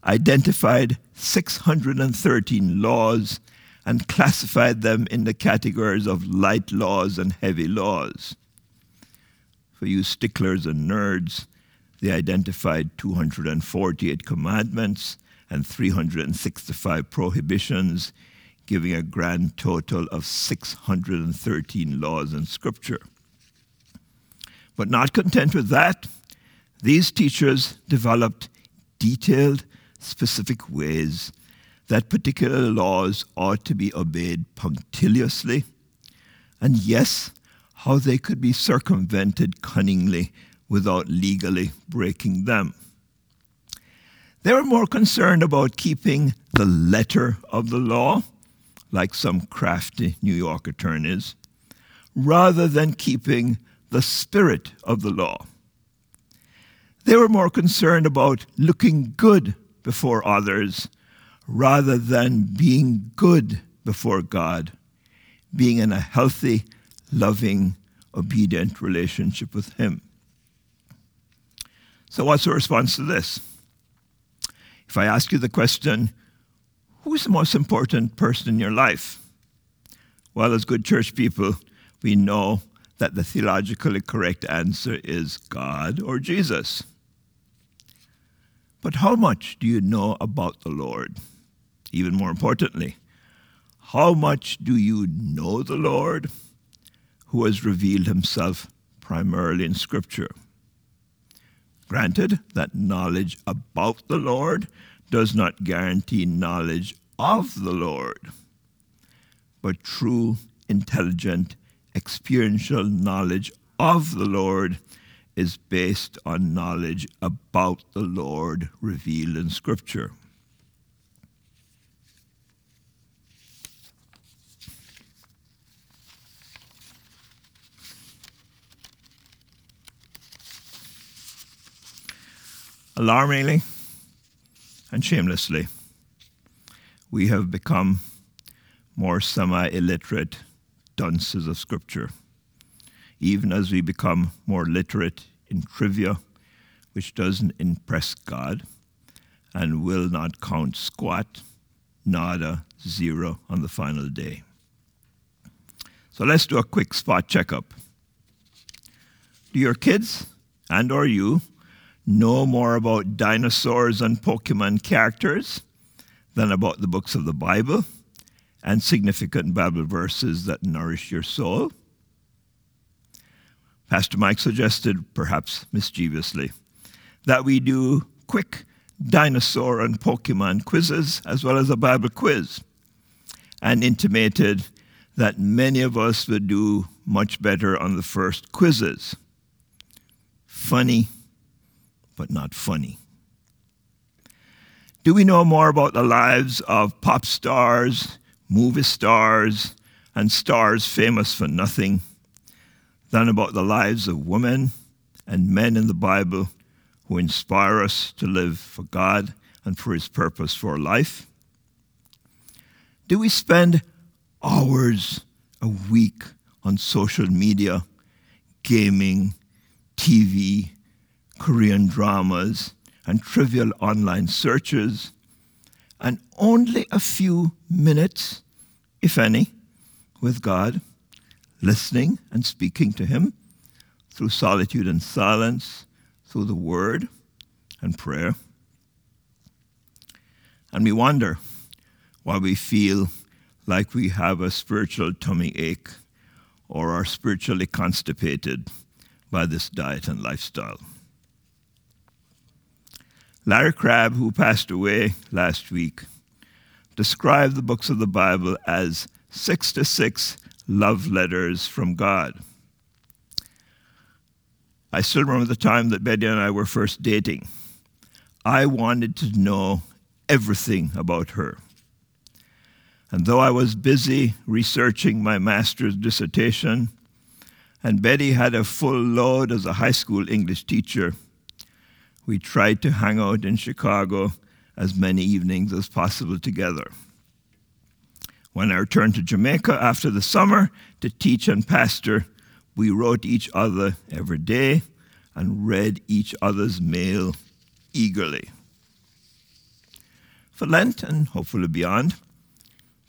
identified 0.06 0.98
613 1.16 2.82
laws, 2.82 3.40
and 3.86 4.08
classified 4.08 4.82
them 4.82 5.08
in 5.10 5.24
the 5.24 5.34
categories 5.34 6.06
of 6.06 6.28
light 6.28 6.72
laws 6.72 7.18
and 7.18 7.34
heavy 7.42 7.68
laws. 7.68 8.36
For 9.74 9.86
you 9.86 10.04
sticklers 10.04 10.66
and 10.66 10.90
nerds, 10.90 11.48
they 12.02 12.12
identified 12.12 12.98
248 12.98 14.26
commandments 14.26 15.18
and 15.50 15.66
365 15.66 17.10
prohibitions, 17.10 18.12
giving 18.66 18.94
a 18.94 19.02
grand 19.02 19.56
total 19.58 20.08
of 20.08 20.26
613 20.26 22.02
laws 22.02 22.34
in 22.34 22.46
Scripture. 22.46 23.00
But 24.76 24.90
not 24.90 25.14
content 25.14 25.54
with 25.54 25.70
that, 25.70 26.08
these 26.84 27.12
teachers 27.12 27.80
developed 27.88 28.50
detailed, 29.00 29.64
specific 30.00 30.70
ways 30.70 31.32
that 31.88 32.10
particular 32.10 32.60
laws 32.60 33.24
ought 33.38 33.64
to 33.64 33.74
be 33.74 33.94
obeyed 33.96 34.44
punctiliously, 34.56 35.64
and 36.60 36.76
yes, 36.76 37.32
how 37.74 37.98
they 37.98 38.18
could 38.18 38.42
be 38.42 38.52
circumvented 38.52 39.62
cunningly 39.62 40.34
without 40.68 41.08
legally 41.08 41.72
breaking 41.88 42.44
them. 42.44 42.74
They 44.44 44.52
were 44.52 44.64
more 44.64 44.86
concerned 44.86 45.42
about 45.42 45.78
keeping 45.78 46.34
the 46.54 46.66
letter 46.66 47.38
of 47.50 47.70
the 47.70 47.78
law, 47.78 48.24
like 48.92 49.14
some 49.14 49.42
crafty 49.46 50.18
New 50.22 50.34
York 50.34 50.68
attorneys, 50.68 51.36
rather 52.14 52.68
than 52.68 52.94
keeping 52.94 53.58
the 53.90 54.02
spirit 54.02 54.74
of 54.84 55.02
the 55.02 55.12
law. 55.12 55.46
They 57.06 57.16
were 57.16 57.30
more 57.30 57.50
concerned 57.50 58.06
about 58.06 58.46
looking 58.58 59.14
good 59.18 59.56
before 59.84 60.26
others 60.28 60.88
rather 61.48 61.98
than 61.98 62.48
being 62.58 63.12
good 63.16 63.62
before 63.84 64.22
God, 64.22 64.72
being 65.54 65.78
in 65.78 65.92
a 65.92 66.00
healthy, 66.00 66.64
loving, 67.12 67.76
obedient 68.16 68.82
relationship 68.82 69.54
with 69.54 69.74
Him. 69.74 70.02
So, 72.10 72.24
what's 72.24 72.46
the 72.46 72.52
response 72.52 72.96
to 72.96 73.04
this? 73.04 73.40
If 74.88 74.98
I 74.98 75.06
ask 75.06 75.32
you 75.32 75.40
the 75.40 75.50
question, 75.50 76.12
who's 77.02 77.24
the 77.24 77.32
most 77.32 77.56
important 77.56 78.16
person 78.16 78.50
in 78.50 78.60
your 78.60 78.72
life? 78.72 79.20
Well, 80.34 80.54
as 80.54 80.66
good 80.66 80.86
church 80.86 81.16
people, 81.16 81.56
we 82.02 82.16
know 82.16 82.62
that 83.00 83.16
the 83.16 83.24
theologically 83.24 84.02
correct 84.02 84.46
answer 84.48 85.00
is 85.04 85.38
God 85.38 86.02
or 86.02 86.20
Jesus. 86.20 86.84
But 88.84 88.96
how 88.96 89.16
much 89.16 89.58
do 89.60 89.66
you 89.66 89.80
know 89.80 90.18
about 90.20 90.60
the 90.60 90.70
Lord? 90.70 91.16
Even 91.94 92.14
more 92.16 92.30
importantly, 92.30 92.98
how 93.80 94.14
much 94.14 94.58
do 94.58 94.76
you 94.76 95.08
know 95.08 95.64
the 95.64 95.78
Lord 95.78 96.30
who 97.28 97.46
has 97.46 97.64
revealed 97.64 98.08
himself 98.08 98.68
primarily 99.00 99.64
in 99.64 99.74
Scripture? 99.74 100.28
Granted 101.88 102.40
that 102.56 102.76
knowledge 102.76 103.38
about 103.48 104.06
the 104.10 104.18
Lord 104.18 104.68
does 105.10 105.34
not 105.34 105.64
guarantee 105.64 106.26
knowledge 106.26 106.96
of 107.18 107.64
the 107.64 107.72
Lord, 107.72 108.32
but 109.62 109.84
true, 109.84 110.38
intelligent, 110.68 111.56
experiential 111.96 112.84
knowledge 112.84 113.52
of 113.80 114.16
the 114.16 114.26
Lord 114.26 114.80
is 115.36 115.58
based 115.58 116.18
on 116.26 116.54
knowledge 116.54 117.08
about 117.22 117.84
the 117.94 118.02
Lord 118.02 118.70
revealed 118.82 119.36
in 119.36 119.50
Scripture. 119.50 120.12
Alarmingly 132.96 133.64
and 134.92 135.04
shamelessly, 135.04 135.68
we 137.10 137.28
have 137.28 137.50
become 137.50 138.02
more 138.96 139.20
semi 139.20 139.68
illiterate 139.70 140.38
dunces 140.96 141.48
of 141.48 141.58
Scripture, 141.58 142.12
even 143.24 143.54
as 143.54 143.72
we 143.72 143.80
become 143.80 144.32
more 144.46 144.66
literate 144.66 145.24
in 145.48 145.62
trivia, 145.62 146.18
which 146.92 147.16
doesn't 147.16 147.54
impress 147.58 148.14
God 148.14 148.64
and 149.56 149.84
will 149.84 150.10
not 150.10 150.42
count 150.42 150.76
squat, 150.76 151.42
nada, 152.06 152.66
zero 152.86 153.40
on 153.50 153.62
the 153.62 153.70
final 153.70 154.10
day. 154.10 154.44
So 156.12 156.26
let's 156.26 156.46
do 156.46 156.58
a 156.58 156.64
quick 156.64 156.94
spot 156.94 157.28
checkup. 157.28 157.74
Do 159.54 159.60
your 159.60 159.74
kids 159.74 160.28
and 160.70 160.92
or 160.92 161.06
you 161.06 161.42
know 162.06 162.46
more 162.46 162.76
about 162.76 163.16
dinosaurs 163.16 164.02
and 164.02 164.22
Pokemon 164.22 164.84
characters 164.84 165.62
than 166.36 166.52
about 166.52 166.82
the 166.82 166.88
books 166.88 167.16
of 167.16 167.24
the 167.24 167.34
Bible 167.34 167.86
and 168.62 168.84
significant 168.84 169.54
Bible 169.54 169.86
verses 169.86 170.46
that 170.46 170.64
nourish 170.64 171.10
your 171.12 171.24
soul? 171.24 171.72
Pastor 173.94 174.18
Mike 174.18 174.40
suggested, 174.40 175.06
perhaps 175.14 175.68
mischievously, 175.72 176.52
that 177.28 177.46
we 177.46 177.60
do 177.60 178.08
quick 178.26 178.66
dinosaur 179.00 179.82
and 179.82 180.00
Pokemon 180.00 180.66
quizzes 180.66 181.22
as 181.28 181.44
well 181.44 181.60
as 181.60 181.70
a 181.70 181.78
Bible 181.78 182.10
quiz, 182.10 182.64
and 183.62 183.84
intimated 183.84 184.66
that 185.16 185.38
many 185.38 185.82
of 185.82 185.96
us 185.96 186.28
would 186.28 186.48
do 186.48 186.88
much 187.06 187.40
better 187.40 187.80
on 187.80 187.96
the 187.96 188.02
first 188.02 188.52
quizzes. 188.52 189.16
Funny 190.48 191.08
but 192.16 192.32
not 192.32 192.56
funny. 192.56 192.98
Do 195.04 195.14
we 195.14 195.24
know 195.24 195.46
more 195.46 195.70
about 195.70 195.94
the 195.94 196.02
lives 196.02 196.62
of 196.62 197.00
pop 197.02 197.28
stars, 197.28 198.18
movie 198.50 198.82
stars, 198.82 199.76
and 200.16 200.32
stars 200.32 200.88
famous 200.88 201.36
for 201.36 201.48
nothing 201.48 202.02
than 203.14 203.30
about 203.30 203.54
the 203.54 203.62
lives 203.62 204.08
of 204.08 204.26
women 204.26 204.72
and 205.28 205.48
men 205.48 205.78
in 205.78 205.86
the 205.86 205.94
Bible 205.94 206.50
who 207.08 207.20
inspire 207.20 207.80
us 207.80 208.12
to 208.14 208.26
live 208.26 208.58
for 208.58 208.82
God 208.86 209.36
and 209.64 209.78
for 209.78 209.94
His 209.94 210.08
purpose 210.08 210.56
for 210.56 210.80
life? 210.80 211.28
Do 213.08 213.20
we 213.20 213.30
spend 213.30 213.84
hours 214.42 215.26
a 215.62 215.68
week 215.68 216.24
on 216.64 216.80
social 216.80 217.28
media, 217.28 217.84
gaming, 218.64 219.36
TV, 219.96 220.72
Korean 221.38 221.86
dramas, 221.86 222.74
and 223.06 223.22
trivial 223.22 223.74
online 223.80 224.28
searches, 224.28 225.12
and 226.00 226.18
only 226.40 226.88
a 226.92 227.00
few 227.00 227.52
minutes, 227.70 228.42
if 229.04 229.20
any, 229.20 229.54
with 230.20 230.42
God, 230.42 230.82
listening 231.64 232.20
and 232.32 232.46
speaking 232.46 232.92
to 232.94 233.06
Him 233.06 233.34
through 234.14 234.30
solitude 234.30 234.88
and 234.88 235.02
silence, 235.02 235.86
through 236.26 236.46
the 236.46 236.56
Word 236.56 237.08
and 237.82 237.98
prayer. 237.98 238.36
And 240.72 240.84
we 240.84 240.92
wonder 240.92 241.38
why 242.24 242.38
we 242.38 242.54
feel 242.56 243.08
like 243.66 243.94
we 243.94 244.10
have 244.10 244.42
a 244.42 244.52
spiritual 244.52 245.14
tummy 245.14 245.54
ache 245.56 245.90
or 246.68 246.92
are 246.92 247.06
spiritually 247.06 247.66
constipated 247.66 248.68
by 249.32 249.46
this 249.46 249.70
diet 249.70 250.08
and 250.08 250.22
lifestyle. 250.22 250.80
Larry 253.46 253.74
Crabb, 253.74 254.16
who 254.16 254.32
passed 254.32 254.72
away 254.72 255.14
last 255.32 255.72
week, 255.72 256.04
described 256.96 257.56
the 257.56 257.62
books 257.62 257.90
of 257.90 258.00
the 258.00 258.08
Bible 258.08 258.58
as 258.68 259.08
66 259.30 260.38
love 260.68 261.08
letters 261.08 261.68
from 261.68 261.96
God. 261.96 262.34
I 264.92 265.02
still 265.02 265.24
remember 265.24 265.46
the 265.46 265.56
time 265.56 265.90
that 265.90 266.04
Betty 266.04 266.28
and 266.28 266.40
I 266.40 266.52
were 266.52 266.66
first 266.66 267.02
dating. 267.02 267.48
I 268.46 268.66
wanted 268.66 269.16
to 269.18 269.40
know 269.40 269.82
everything 270.30 270.92
about 270.96 271.32
her. 271.32 271.58
And 273.10 273.26
though 273.26 273.40
I 273.40 273.50
was 273.50 273.76
busy 273.76 274.34
researching 274.48 275.24
my 275.24 275.40
master's 275.40 275.96
dissertation, 275.96 276.90
and 277.84 278.02
Betty 278.02 278.34
had 278.34 278.56
a 278.56 278.64
full 278.64 279.00
load 279.00 279.52
as 279.52 279.66
a 279.66 279.74
high 279.74 279.92
school 279.92 280.30
English 280.30 280.66
teacher, 280.66 281.14
we 282.26 282.40
tried 282.40 282.82
to 282.82 282.92
hang 282.92 283.20
out 283.20 283.46
in 283.46 283.56
Chicago 283.56 284.32
as 284.78 284.96
many 284.96 285.22
evenings 285.22 285.74
as 285.74 285.90
possible 285.90 286.40
together. 286.40 286.90
When 288.54 288.72
I 288.72 288.78
returned 288.78 289.16
to 289.16 289.24
Jamaica 289.24 289.74
after 289.82 290.12
the 290.12 290.22
summer 290.22 290.70
to 291.02 291.10
teach 291.10 291.48
and 291.48 291.68
pastor, 291.68 292.28
we 292.76 292.92
wrote 292.92 293.26
each 293.26 293.50
other 293.54 293.98
every 294.12 294.38
day 294.38 294.84
and 295.36 295.68
read 295.68 296.02
each 296.08 296.36
other's 296.40 296.80
mail 296.80 297.36
eagerly. 297.94 298.50
For 300.52 300.68
Lent 300.68 301.02
and 301.02 301.28
hopefully 301.28 301.68
beyond, 301.68 302.16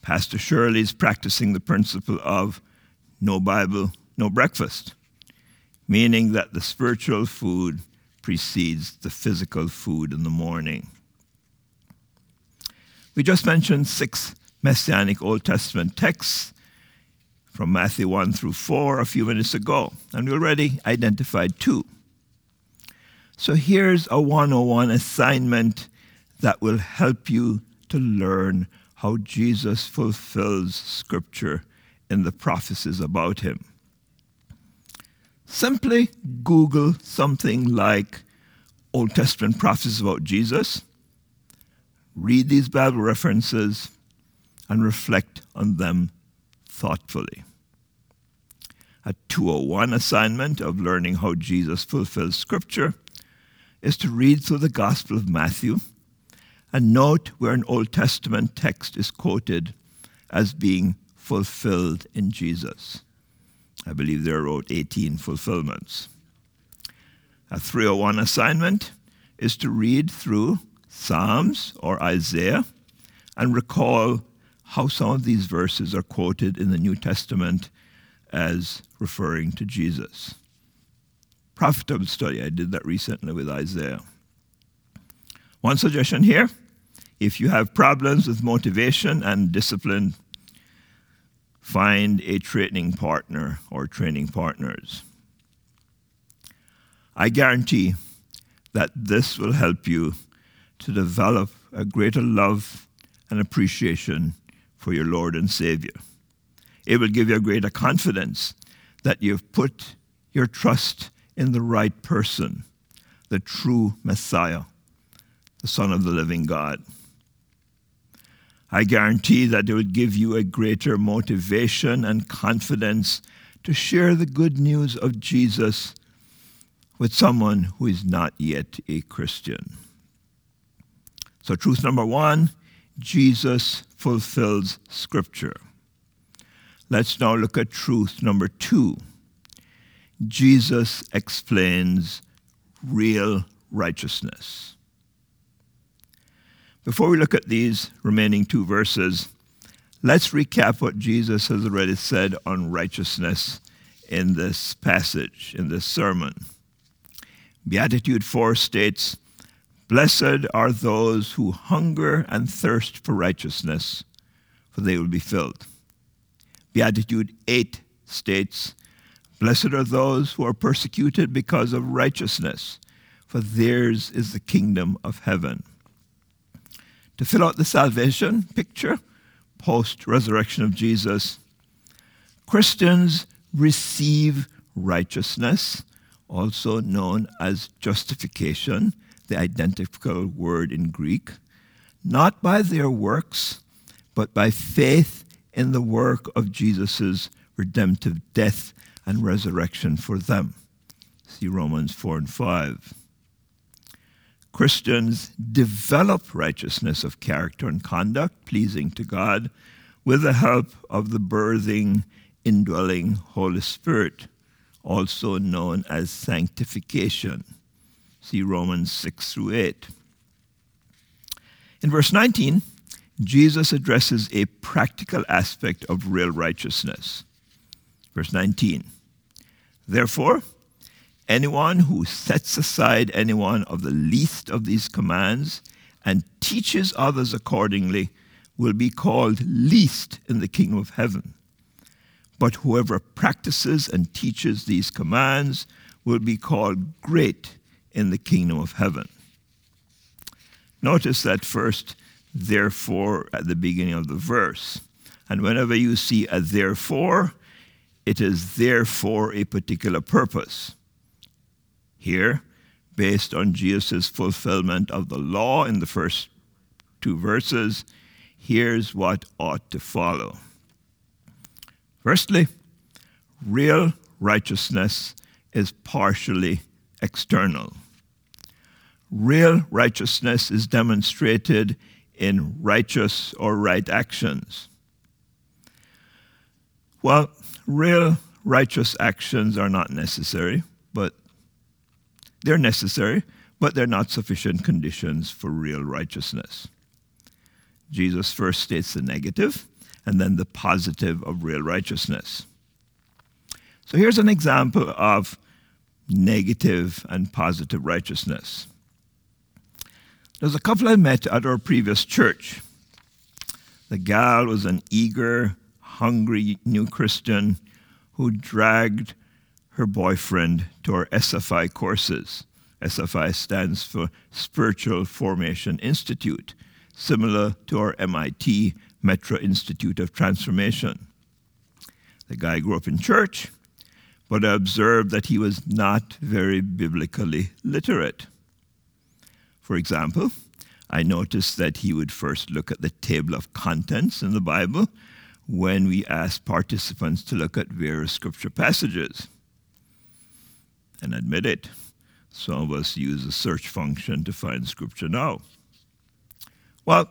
Pastor 0.01 0.39
Shirley 0.39 0.81
is 0.81 0.93
practicing 0.93 1.53
the 1.53 1.61
principle 1.61 2.19
of 2.23 2.63
no 3.21 3.39
Bible, 3.39 3.93
no 4.17 4.31
breakfast, 4.31 4.95
meaning 5.87 6.33
that 6.33 6.55
the 6.55 6.61
spiritual 6.63 7.27
food 7.27 7.81
precedes 8.23 8.97
the 8.97 9.11
physical 9.11 9.69
food 9.69 10.15
in 10.15 10.23
the 10.23 10.31
morning. 10.31 10.89
We 13.15 13.23
just 13.23 13.45
mentioned 13.45 13.87
six 13.87 14.35
messianic 14.65 15.21
Old 15.21 15.45
Testament 15.45 15.95
texts 15.95 16.55
from 17.45 17.71
Matthew 17.71 18.09
1 18.09 18.33
through 18.33 18.55
4 18.55 18.99
a 18.99 19.05
few 19.07 19.27
minutes 19.27 19.53
ago, 19.53 19.93
and 20.13 20.27
we 20.27 20.35
already 20.35 20.81
identified 20.87 21.61
two. 21.61 21.85
So 23.37 23.55
here's 23.55 24.09
a 24.11 24.21
101 24.21 24.91
assignment 24.91 25.87
that 26.41 26.63
will 26.63 26.79
help 26.79 27.29
you 27.29 27.61
to 27.91 27.99
learn 27.99 28.67
how 28.97 29.19
Jesus 29.19 29.87
fulfills 29.87 30.75
Scripture 30.75 31.65
in 32.09 32.23
the 32.23 32.33
prophecies 32.33 33.01
about 33.01 33.41
him. 33.41 33.65
Simply 35.45 36.09
Google 36.43 36.95
something 37.03 37.69
like 37.69 38.23
Old 38.95 39.15
Testament 39.15 39.59
prophecies 39.59 40.01
about 40.01 40.25
Jesus, 40.25 40.83
read 42.17 42.49
these 42.49 42.71
Bible 42.71 43.03
references, 43.03 43.91
and 44.69 44.85
reflect 44.85 45.43
on 45.55 45.77
them 45.77 46.11
thoughtfully. 46.69 47.45
A 49.05 49.15
201 49.29 49.93
assignment 49.93 50.61
of 50.61 50.81
learning 50.81 51.17
how 51.17 51.35
Jesus 51.35 51.85
fulfills 51.85 52.37
Scripture 52.37 52.95
is 53.83 53.97
to 53.99 54.09
read 54.09 54.43
through 54.43 54.59
the 54.59 54.71
Gospel 54.71 55.17
of 55.17 55.29
Matthew 55.29 55.77
and 56.73 56.93
note 56.93 57.29
where 57.39 57.53
an 57.53 57.65
Old 57.69 57.93
Testament 57.93 58.57
text 58.57 58.97
is 58.97 59.11
quoted 59.11 59.75
as 60.31 60.53
being 60.53 60.97
fulfilled 61.15 62.07
in 62.15 62.31
Jesus. 62.31 63.03
I 63.87 63.93
believe 63.93 64.25
there 64.25 64.47
are 64.47 64.63
18 64.71 65.19
fulfillments. 65.19 66.09
A 67.51 67.61
301 67.61 68.19
assignment 68.19 68.93
is 69.39 69.57
to 69.59 69.69
read 69.71 70.11
through 70.11 70.59
Psalms 70.89 71.75
or 71.81 72.03
Isaiah 72.03 72.65
and 73.37 73.55
recall 73.55 74.23
how 74.75 74.89
some 74.89 75.11
of 75.11 75.23
these 75.23 75.47
verses 75.47 75.95
are 75.95 76.03
quoted 76.03 76.59
in 76.59 76.73
the 76.73 76.79
New 76.79 76.97
Testament 76.97 77.71
as 78.33 78.83
referring 78.99 79.53
to 79.53 79.65
Jesus. 79.65 80.35
Profitable 81.55 82.07
study. 82.07 82.43
I 82.43 82.49
did 82.49 82.73
that 82.73 82.85
recently 82.85 83.33
with 83.33 83.49
Isaiah. 83.49 84.01
One 85.61 85.77
suggestion 85.77 86.25
here 86.25 86.51
if 87.21 87.39
you 87.39 87.51
have 87.51 87.73
problems 87.73 88.27
with 88.27 88.43
motivation 88.43 89.23
and 89.23 89.53
discipline, 89.53 90.15
find 91.61 92.21
a 92.23 92.41
training 92.41 92.95
partner 92.95 93.61
or 93.71 93.87
training 93.87 94.27
partners. 94.27 95.05
I 97.15 97.29
guarantee 97.29 97.95
that 98.73 98.91
this 98.97 99.39
will 99.39 99.53
help 99.53 99.87
you 99.87 100.15
to 100.81 100.91
develop 100.91 101.51
a 101.73 101.85
greater 101.85 102.21
love 102.21 102.89
and 103.31 103.41
appreciation 103.41 104.35
for 104.85 104.93
your 104.93 105.07
Lord 105.07 105.35
and 105.35 105.51
Savior. 105.51 105.95
It 106.87 106.99
will 106.99 107.09
give 107.09 107.31
you 107.31 107.37
a 107.37 107.41
greater 107.41 107.71
confidence 107.71 108.53
that 109.03 109.23
you've 109.23 109.51
put 109.51 109.97
your 110.35 110.47
trust 110.47 111.09
in 111.39 111.53
the 111.53 111.63
right 111.63 112.03
person, 112.03 112.65
the 113.31 113.39
true 113.39 113.95
Messiah, 114.03 114.65
the 115.63 115.69
Son 115.69 115.91
of 115.91 116.05
the 116.05 116.11
living 116.11 116.45
God. 116.45 116.83
I 118.71 118.85
guarantee 118.85 119.47
that 119.47 119.71
it 119.71 119.73
will 119.73 119.85
give 119.85 120.15
you 120.15 120.37
a 120.37 120.45
greater 120.45 120.99
motivation 120.99 122.05
and 122.05 122.29
confidence 122.29 123.23
to 123.63 123.73
share 123.73 124.15
the 124.15 124.27
good 124.27 124.59
news 124.59 124.99
of 124.99 125.19
Jesus 125.19 125.95
with 126.99 127.15
someone 127.15 127.73
who 127.79 127.87
is 127.87 128.05
not 128.05 128.35
yet 128.37 128.79
a 128.87 129.01
Christian. 129.01 129.79
So, 131.43 131.57
truth 131.57 131.83
number 131.83 132.05
one 132.05 132.51
Jesus 132.99 133.83
fulfills 133.97 134.79
Scripture. 134.89 135.55
Let's 136.91 137.19
now 137.19 137.35
look 137.35 137.59
at 137.59 137.71
truth 137.71 138.23
number 138.23 138.49
two 138.49 138.97
Jesus 140.29 141.03
explains 141.13 142.23
real 142.87 143.45
righteousness. 143.71 144.77
Before 146.85 147.09
we 147.09 147.17
look 147.17 147.35
at 147.35 147.49
these 147.49 147.91
remaining 148.03 148.45
two 148.45 148.65
verses, 148.65 149.29
let's 150.03 150.31
recap 150.31 150.81
what 150.81 150.99
Jesus 150.99 151.49
has 151.49 151.65
already 151.65 151.97
said 151.97 152.37
on 152.47 152.71
righteousness 152.71 153.61
in 154.09 154.35
this 154.35 154.75
passage, 154.75 155.55
in 155.59 155.69
this 155.69 155.85
sermon. 155.85 156.35
Beatitude 157.67 158.25
4 158.25 158.55
states, 158.55 159.17
Blessed 159.89 160.47
are 160.53 160.73
those 160.73 161.33
who 161.33 161.53
hunger 161.53 162.25
and 162.29 162.51
thirst 162.51 163.05
for 163.05 163.15
righteousness, 163.15 164.05
for 164.71 164.81
they 164.81 164.97
will 164.97 165.09
be 165.09 165.19
filled. 165.19 165.67
Beatitude 166.73 167.35
8 167.47 167.81
states, 168.07 168.75
Blessed 169.39 169.75
are 169.75 169.85
those 169.85 170.33
who 170.33 170.45
are 170.45 170.55
persecuted 170.55 171.33
because 171.33 171.73
of 171.73 171.89
righteousness, 171.89 172.79
for 173.27 173.41
theirs 173.41 174.11
is 174.11 174.33
the 174.33 174.41
kingdom 174.41 174.97
of 175.05 175.21
heaven 175.21 175.63
to 177.17 177.25
fill 177.25 177.45
out 177.45 177.57
the 177.57 177.65
salvation 177.65 178.43
picture 178.55 178.99
post 179.59 180.07
resurrection 180.07 180.63
of 180.65 180.75
Jesus. 180.75 181.39
Christians 182.47 183.27
receive 183.55 184.47
righteousness, 184.77 185.85
also 186.29 186.81
known 186.81 187.29
as 187.41 187.69
justification, 187.81 188.93
the 189.29 189.39
identical 189.39 190.27
word 190.27 190.73
in 190.73 190.91
Greek, 190.91 191.31
not 192.05 192.43
by 192.43 192.63
their 192.63 192.91
works, 192.91 193.61
but 194.15 194.35
by 194.35 194.51
faith 194.51 195.25
in 195.53 195.73
the 195.73 195.81
work 195.81 196.27
of 196.37 196.53
Jesus' 196.53 197.31
redemptive 197.57 198.21
death 198.35 198.73
and 199.07 199.25
resurrection 199.25 199.97
for 199.97 200.19
them. 200.19 200.55
See 201.27 201.49
Romans 201.49 201.93
4 201.93 202.19
and 202.19 202.31
5. 202.31 202.95
Christians 204.53 205.31
develop 205.31 206.33
righteousness 206.33 207.03
of 207.03 207.19
character 207.19 207.67
and 207.67 207.83
conduct 207.83 208.45
pleasing 208.47 208.91
to 208.93 209.03
God 209.03 209.51
with 210.05 210.23
the 210.23 210.35
help 210.35 210.69
of 210.89 211.11
the 211.11 211.19
birthing, 211.19 212.05
indwelling 212.45 213.15
Holy 213.15 213.61
Spirit, 213.61 214.29
also 214.85 215.39
known 215.39 215.85
as 215.89 216.11
sanctification. 216.11 217.43
See 218.25 218.41
Romans 218.41 218.91
6 218.91 219.35
through 219.35 219.53
8. 219.53 219.89
In 221.83 221.91
verse 221.91 222.11
19, 222.11 222.63
Jesus 223.21 223.71
addresses 223.71 224.31
a 224.33 224.47
practical 224.47 225.27
aspect 225.29 225.85
of 225.91 226.11
real 226.11 226.31
righteousness. 226.31 227.25
Verse 228.15 228.33
19 228.33 228.85
Therefore, 229.87 230.43
anyone 231.29 231.81
who 231.81 232.07
sets 232.07 232.57
aside 232.57 233.11
any 233.13 233.35
one 233.35 233.63
of 233.65 233.83
the 233.83 233.91
least 233.91 234.49
of 234.49 234.65
these 234.65 234.89
commands 234.89 235.61
and 236.03 236.25
teaches 236.41 236.95
others 236.97 237.35
accordingly 237.35 238.09
will 238.57 238.73
be 238.73 238.89
called 238.89 239.43
least 239.47 240.19
in 240.31 240.41
the 240.41 240.49
kingdom 240.49 240.79
of 240.79 240.91
heaven. 240.91 241.35
But 242.39 242.55
whoever 242.55 243.01
practices 243.01 243.87
and 243.87 244.15
teaches 244.15 244.65
these 244.65 244.91
commands 244.91 245.67
will 246.07 246.21
be 246.21 246.39
called 246.39 246.99
great 247.03 247.59
in 247.95 248.11
the 248.11 248.19
kingdom 248.19 248.59
of 248.59 248.73
heaven. 248.73 249.09
Notice 250.83 251.23
that 251.23 251.45
first, 251.45 251.97
therefore, 252.35 253.29
at 253.33 253.47
the 253.47 253.57
beginning 253.57 253.95
of 253.95 254.09
the 254.09 254.15
verse. 254.15 254.81
And 255.31 255.41
whenever 255.41 255.75
you 255.75 255.97
see 255.97 256.27
a 256.27 256.41
therefore, 256.41 257.33
it 258.05 258.21
is 258.21 258.57
there 258.57 258.85
for 258.85 259.33
a 259.33 259.45
particular 259.45 260.03
purpose. 260.03 260.75
Here, 261.97 262.43
based 262.95 263.33
on 263.33 263.55
Jesus' 263.55 264.09
fulfillment 264.09 264.91
of 264.91 265.09
the 265.09 265.19
law 265.19 265.65
in 265.65 265.81
the 265.81 265.87
first 265.87 266.29
two 267.01 267.17
verses, 267.17 267.85
here's 268.37 268.95
what 268.95 269.25
ought 269.39 269.71
to 269.71 269.81
follow. 269.81 270.37
Firstly, 272.03 272.49
real 273.47 273.95
righteousness 274.21 275.15
is 275.55 275.73
partially 275.73 276.61
external. 277.01 277.73
Real 279.15 279.65
righteousness 279.71 280.51
is 280.51 280.67
demonstrated 280.67 281.77
in 282.17 282.57
righteous 282.61 283.33
or 283.35 283.57
right 283.57 283.89
actions. 283.89 284.69
Well, 287.01 287.31
real 287.65 288.17
righteous 288.45 288.97
actions 288.99 289.57
are 289.57 289.69
not 289.69 289.91
necessary, 289.91 290.65
but 290.93 291.15
they're 292.45 292.59
necessary, 292.59 293.23
but 293.61 293.77
they're 293.77 293.87
not 293.87 294.11
sufficient 294.11 294.65
conditions 294.65 295.31
for 295.31 295.49
real 295.49 295.85
righteousness. 295.85 296.67
Jesus 297.93 298.33
first 298.33 298.63
states 298.63 298.95
the 298.95 299.03
negative 299.03 299.65
and 300.05 300.21
then 300.21 300.35
the 300.35 300.45
positive 300.45 301.23
of 301.23 301.45
real 301.45 301.63
righteousness. 301.63 302.47
So 303.87 303.97
here's 303.97 304.19
an 304.19 304.29
example 304.29 304.93
of 304.97 305.39
negative 306.09 307.07
and 307.09 307.33
positive 307.33 307.87
righteousness. 307.87 308.67
There's 310.45 310.55
a 310.55 310.61
couple 310.61 310.89
I 310.89 310.97
met 310.97 311.27
at 311.29 311.47
our 311.47 311.57
previous 311.57 312.05
church. 312.05 312.61
The 313.89 313.97
gal 313.97 314.45
was 314.45 314.67
an 314.67 314.83
eager, 314.91 315.57
hungry 315.81 316.59
new 316.67 316.87
Christian 316.87 317.57
who 318.17 318.31
dragged 318.31 319.15
her 319.71 319.87
boyfriend 319.87 320.67
to 320.83 320.97
our 320.97 321.07
SFI 321.07 321.73
courses. 321.73 322.45
SFI 322.83 323.35
stands 323.35 323.85
for 323.85 324.11
Spiritual 324.31 325.07
Formation 325.07 325.79
Institute, 325.79 326.53
similar 326.95 327.57
to 327.69 327.79
our 327.79 327.97
MIT 327.99 328.75
Metro 329.03 329.39
Institute 329.39 329.99
of 329.99 330.13
Transformation. 330.13 331.07
The 332.29 332.37
guy 332.37 332.61
grew 332.61 332.77
up 332.77 332.87
in 332.87 332.99
church, 332.99 333.49
but 334.29 334.45
I 334.45 334.53
observed 334.53 335.11
that 335.11 335.29
he 335.29 335.39
was 335.39 335.67
not 335.67 336.19
very 336.21 336.61
biblically 336.61 337.53
literate. 337.65 338.27
For 339.65 339.77
example, 339.77 340.31
I 340.91 341.03
noticed 341.03 341.57
that 341.57 341.79
he 341.79 341.95
would 341.95 342.13
first 342.13 342.51
look 342.51 342.71
at 342.71 342.83
the 342.83 342.91
table 342.91 343.35
of 343.35 343.55
contents 343.55 344.21
in 344.21 344.35
the 344.35 344.41
Bible 344.43 344.89
when 345.49 345.89
we 345.89 346.05
asked 346.05 346.45
participants 346.45 347.25
to 347.25 347.35
look 347.35 347.57
at 347.57 347.69
various 347.69 348.13
scripture 348.13 348.51
passages. 348.51 349.29
And 351.01 351.15
admit 351.15 351.47
it, 351.47 351.71
some 352.29 352.61
of 352.61 352.73
us 352.73 352.99
use 352.99 353.25
the 353.25 353.33
search 353.33 353.67
function 353.67 354.23
to 354.25 354.35
find 354.35 354.69
scripture 354.69 355.09
now. 355.09 355.41
Well, 356.85 357.09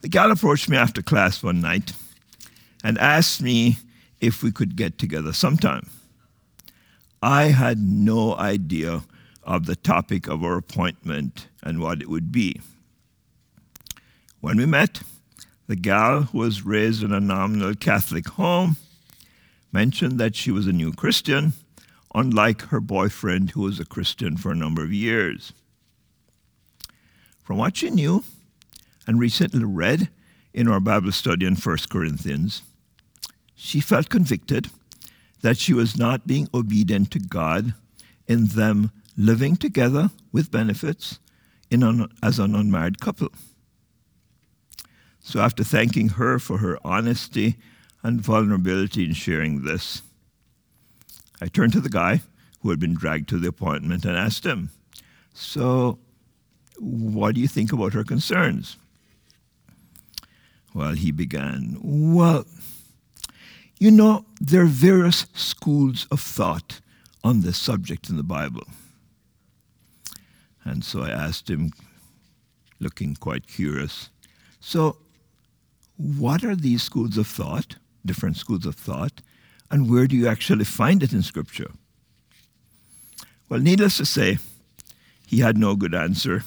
the 0.00 0.08
gal 0.08 0.32
approached 0.32 0.68
me 0.68 0.76
after 0.76 1.00
class 1.00 1.44
one 1.44 1.60
night 1.60 1.92
and 2.82 2.98
asked 2.98 3.40
me 3.40 3.76
if 4.20 4.42
we 4.42 4.50
could 4.50 4.74
get 4.74 4.98
together 4.98 5.32
sometime. 5.32 5.88
I 7.22 7.44
had 7.44 7.78
no 7.78 8.34
idea 8.34 9.04
of 9.44 9.66
the 9.66 9.76
topic 9.76 10.28
of 10.28 10.44
our 10.44 10.56
appointment 10.56 11.48
and 11.62 11.80
what 11.80 12.00
it 12.00 12.08
would 12.08 12.30
be. 12.30 12.60
When 14.40 14.56
we 14.56 14.66
met, 14.66 15.02
the 15.68 15.76
gal, 15.76 16.22
who 16.22 16.38
was 16.38 16.64
raised 16.64 17.02
in 17.02 17.12
a 17.12 17.20
nominal 17.20 17.74
Catholic 17.74 18.28
home, 18.28 18.76
mentioned 19.72 20.18
that 20.18 20.36
she 20.36 20.50
was 20.50 20.66
a 20.66 20.72
new 20.72 20.92
Christian, 20.92 21.52
unlike 22.14 22.62
her 22.62 22.80
boyfriend, 22.80 23.50
who 23.50 23.62
was 23.62 23.80
a 23.80 23.84
Christian 23.84 24.36
for 24.36 24.52
a 24.52 24.56
number 24.56 24.82
of 24.82 24.92
years. 24.92 25.52
From 27.42 27.56
what 27.56 27.76
she 27.76 27.90
knew 27.90 28.24
and 29.06 29.18
recently 29.18 29.64
read 29.64 30.08
in 30.52 30.68
our 30.68 30.80
Bible 30.80 31.12
study 31.12 31.46
in 31.46 31.56
1 31.56 31.76
Corinthians, 31.90 32.62
she 33.54 33.80
felt 33.80 34.10
convicted 34.10 34.70
that 35.42 35.56
she 35.56 35.72
was 35.72 35.96
not 35.96 36.26
being 36.26 36.48
obedient 36.54 37.10
to 37.12 37.18
God 37.18 37.74
in 38.26 38.46
them 38.46 38.92
living 39.16 39.56
together 39.56 40.10
with 40.32 40.50
benefits 40.50 41.18
an, 41.70 42.08
as 42.22 42.38
an 42.38 42.54
unmarried 42.54 43.00
couple. 43.00 43.28
So, 45.20 45.40
after 45.40 45.62
thanking 45.62 46.10
her 46.10 46.38
for 46.38 46.58
her 46.58 46.78
honesty 46.84 47.56
and 48.02 48.20
vulnerability 48.20 49.04
in 49.04 49.14
sharing 49.14 49.62
this, 49.62 50.02
I 51.40 51.46
turned 51.46 51.72
to 51.74 51.80
the 51.80 51.88
guy 51.88 52.22
who 52.60 52.70
had 52.70 52.80
been 52.80 52.94
dragged 52.94 53.28
to 53.30 53.38
the 53.38 53.48
appointment 53.48 54.04
and 54.04 54.16
asked 54.16 54.44
him, 54.44 54.70
So, 55.32 55.98
what 56.78 57.34
do 57.34 57.40
you 57.40 57.48
think 57.48 57.72
about 57.72 57.92
her 57.92 58.04
concerns? 58.04 58.76
Well, 60.74 60.92
he 60.92 61.12
began, 61.12 61.78
Well, 61.80 62.44
you 63.78 63.90
know, 63.90 64.24
there 64.40 64.62
are 64.62 64.66
various 64.66 65.26
schools 65.34 66.06
of 66.10 66.20
thought 66.20 66.80
on 67.22 67.40
this 67.40 67.58
subject 67.58 68.08
in 68.08 68.16
the 68.16 68.22
Bible. 68.22 68.66
And 70.64 70.84
so 70.84 71.02
I 71.02 71.10
asked 71.10 71.50
him, 71.50 71.72
looking 72.78 73.14
quite 73.14 73.46
curious, 73.46 74.10
So, 74.60 74.96
what 75.96 76.44
are 76.44 76.56
these 76.56 76.82
schools 76.82 77.16
of 77.16 77.26
thought, 77.26 77.76
different 78.04 78.36
schools 78.36 78.66
of 78.66 78.74
thought, 78.74 79.22
and 79.70 79.90
where 79.90 80.06
do 80.06 80.16
you 80.16 80.26
actually 80.28 80.64
find 80.64 81.02
it 81.02 81.12
in 81.12 81.22
Scripture? 81.22 81.70
Well, 83.48 83.60
needless 83.60 83.96
to 83.98 84.06
say, 84.06 84.38
he 85.26 85.38
had 85.38 85.56
no 85.56 85.76
good 85.76 85.94
answer 85.94 86.44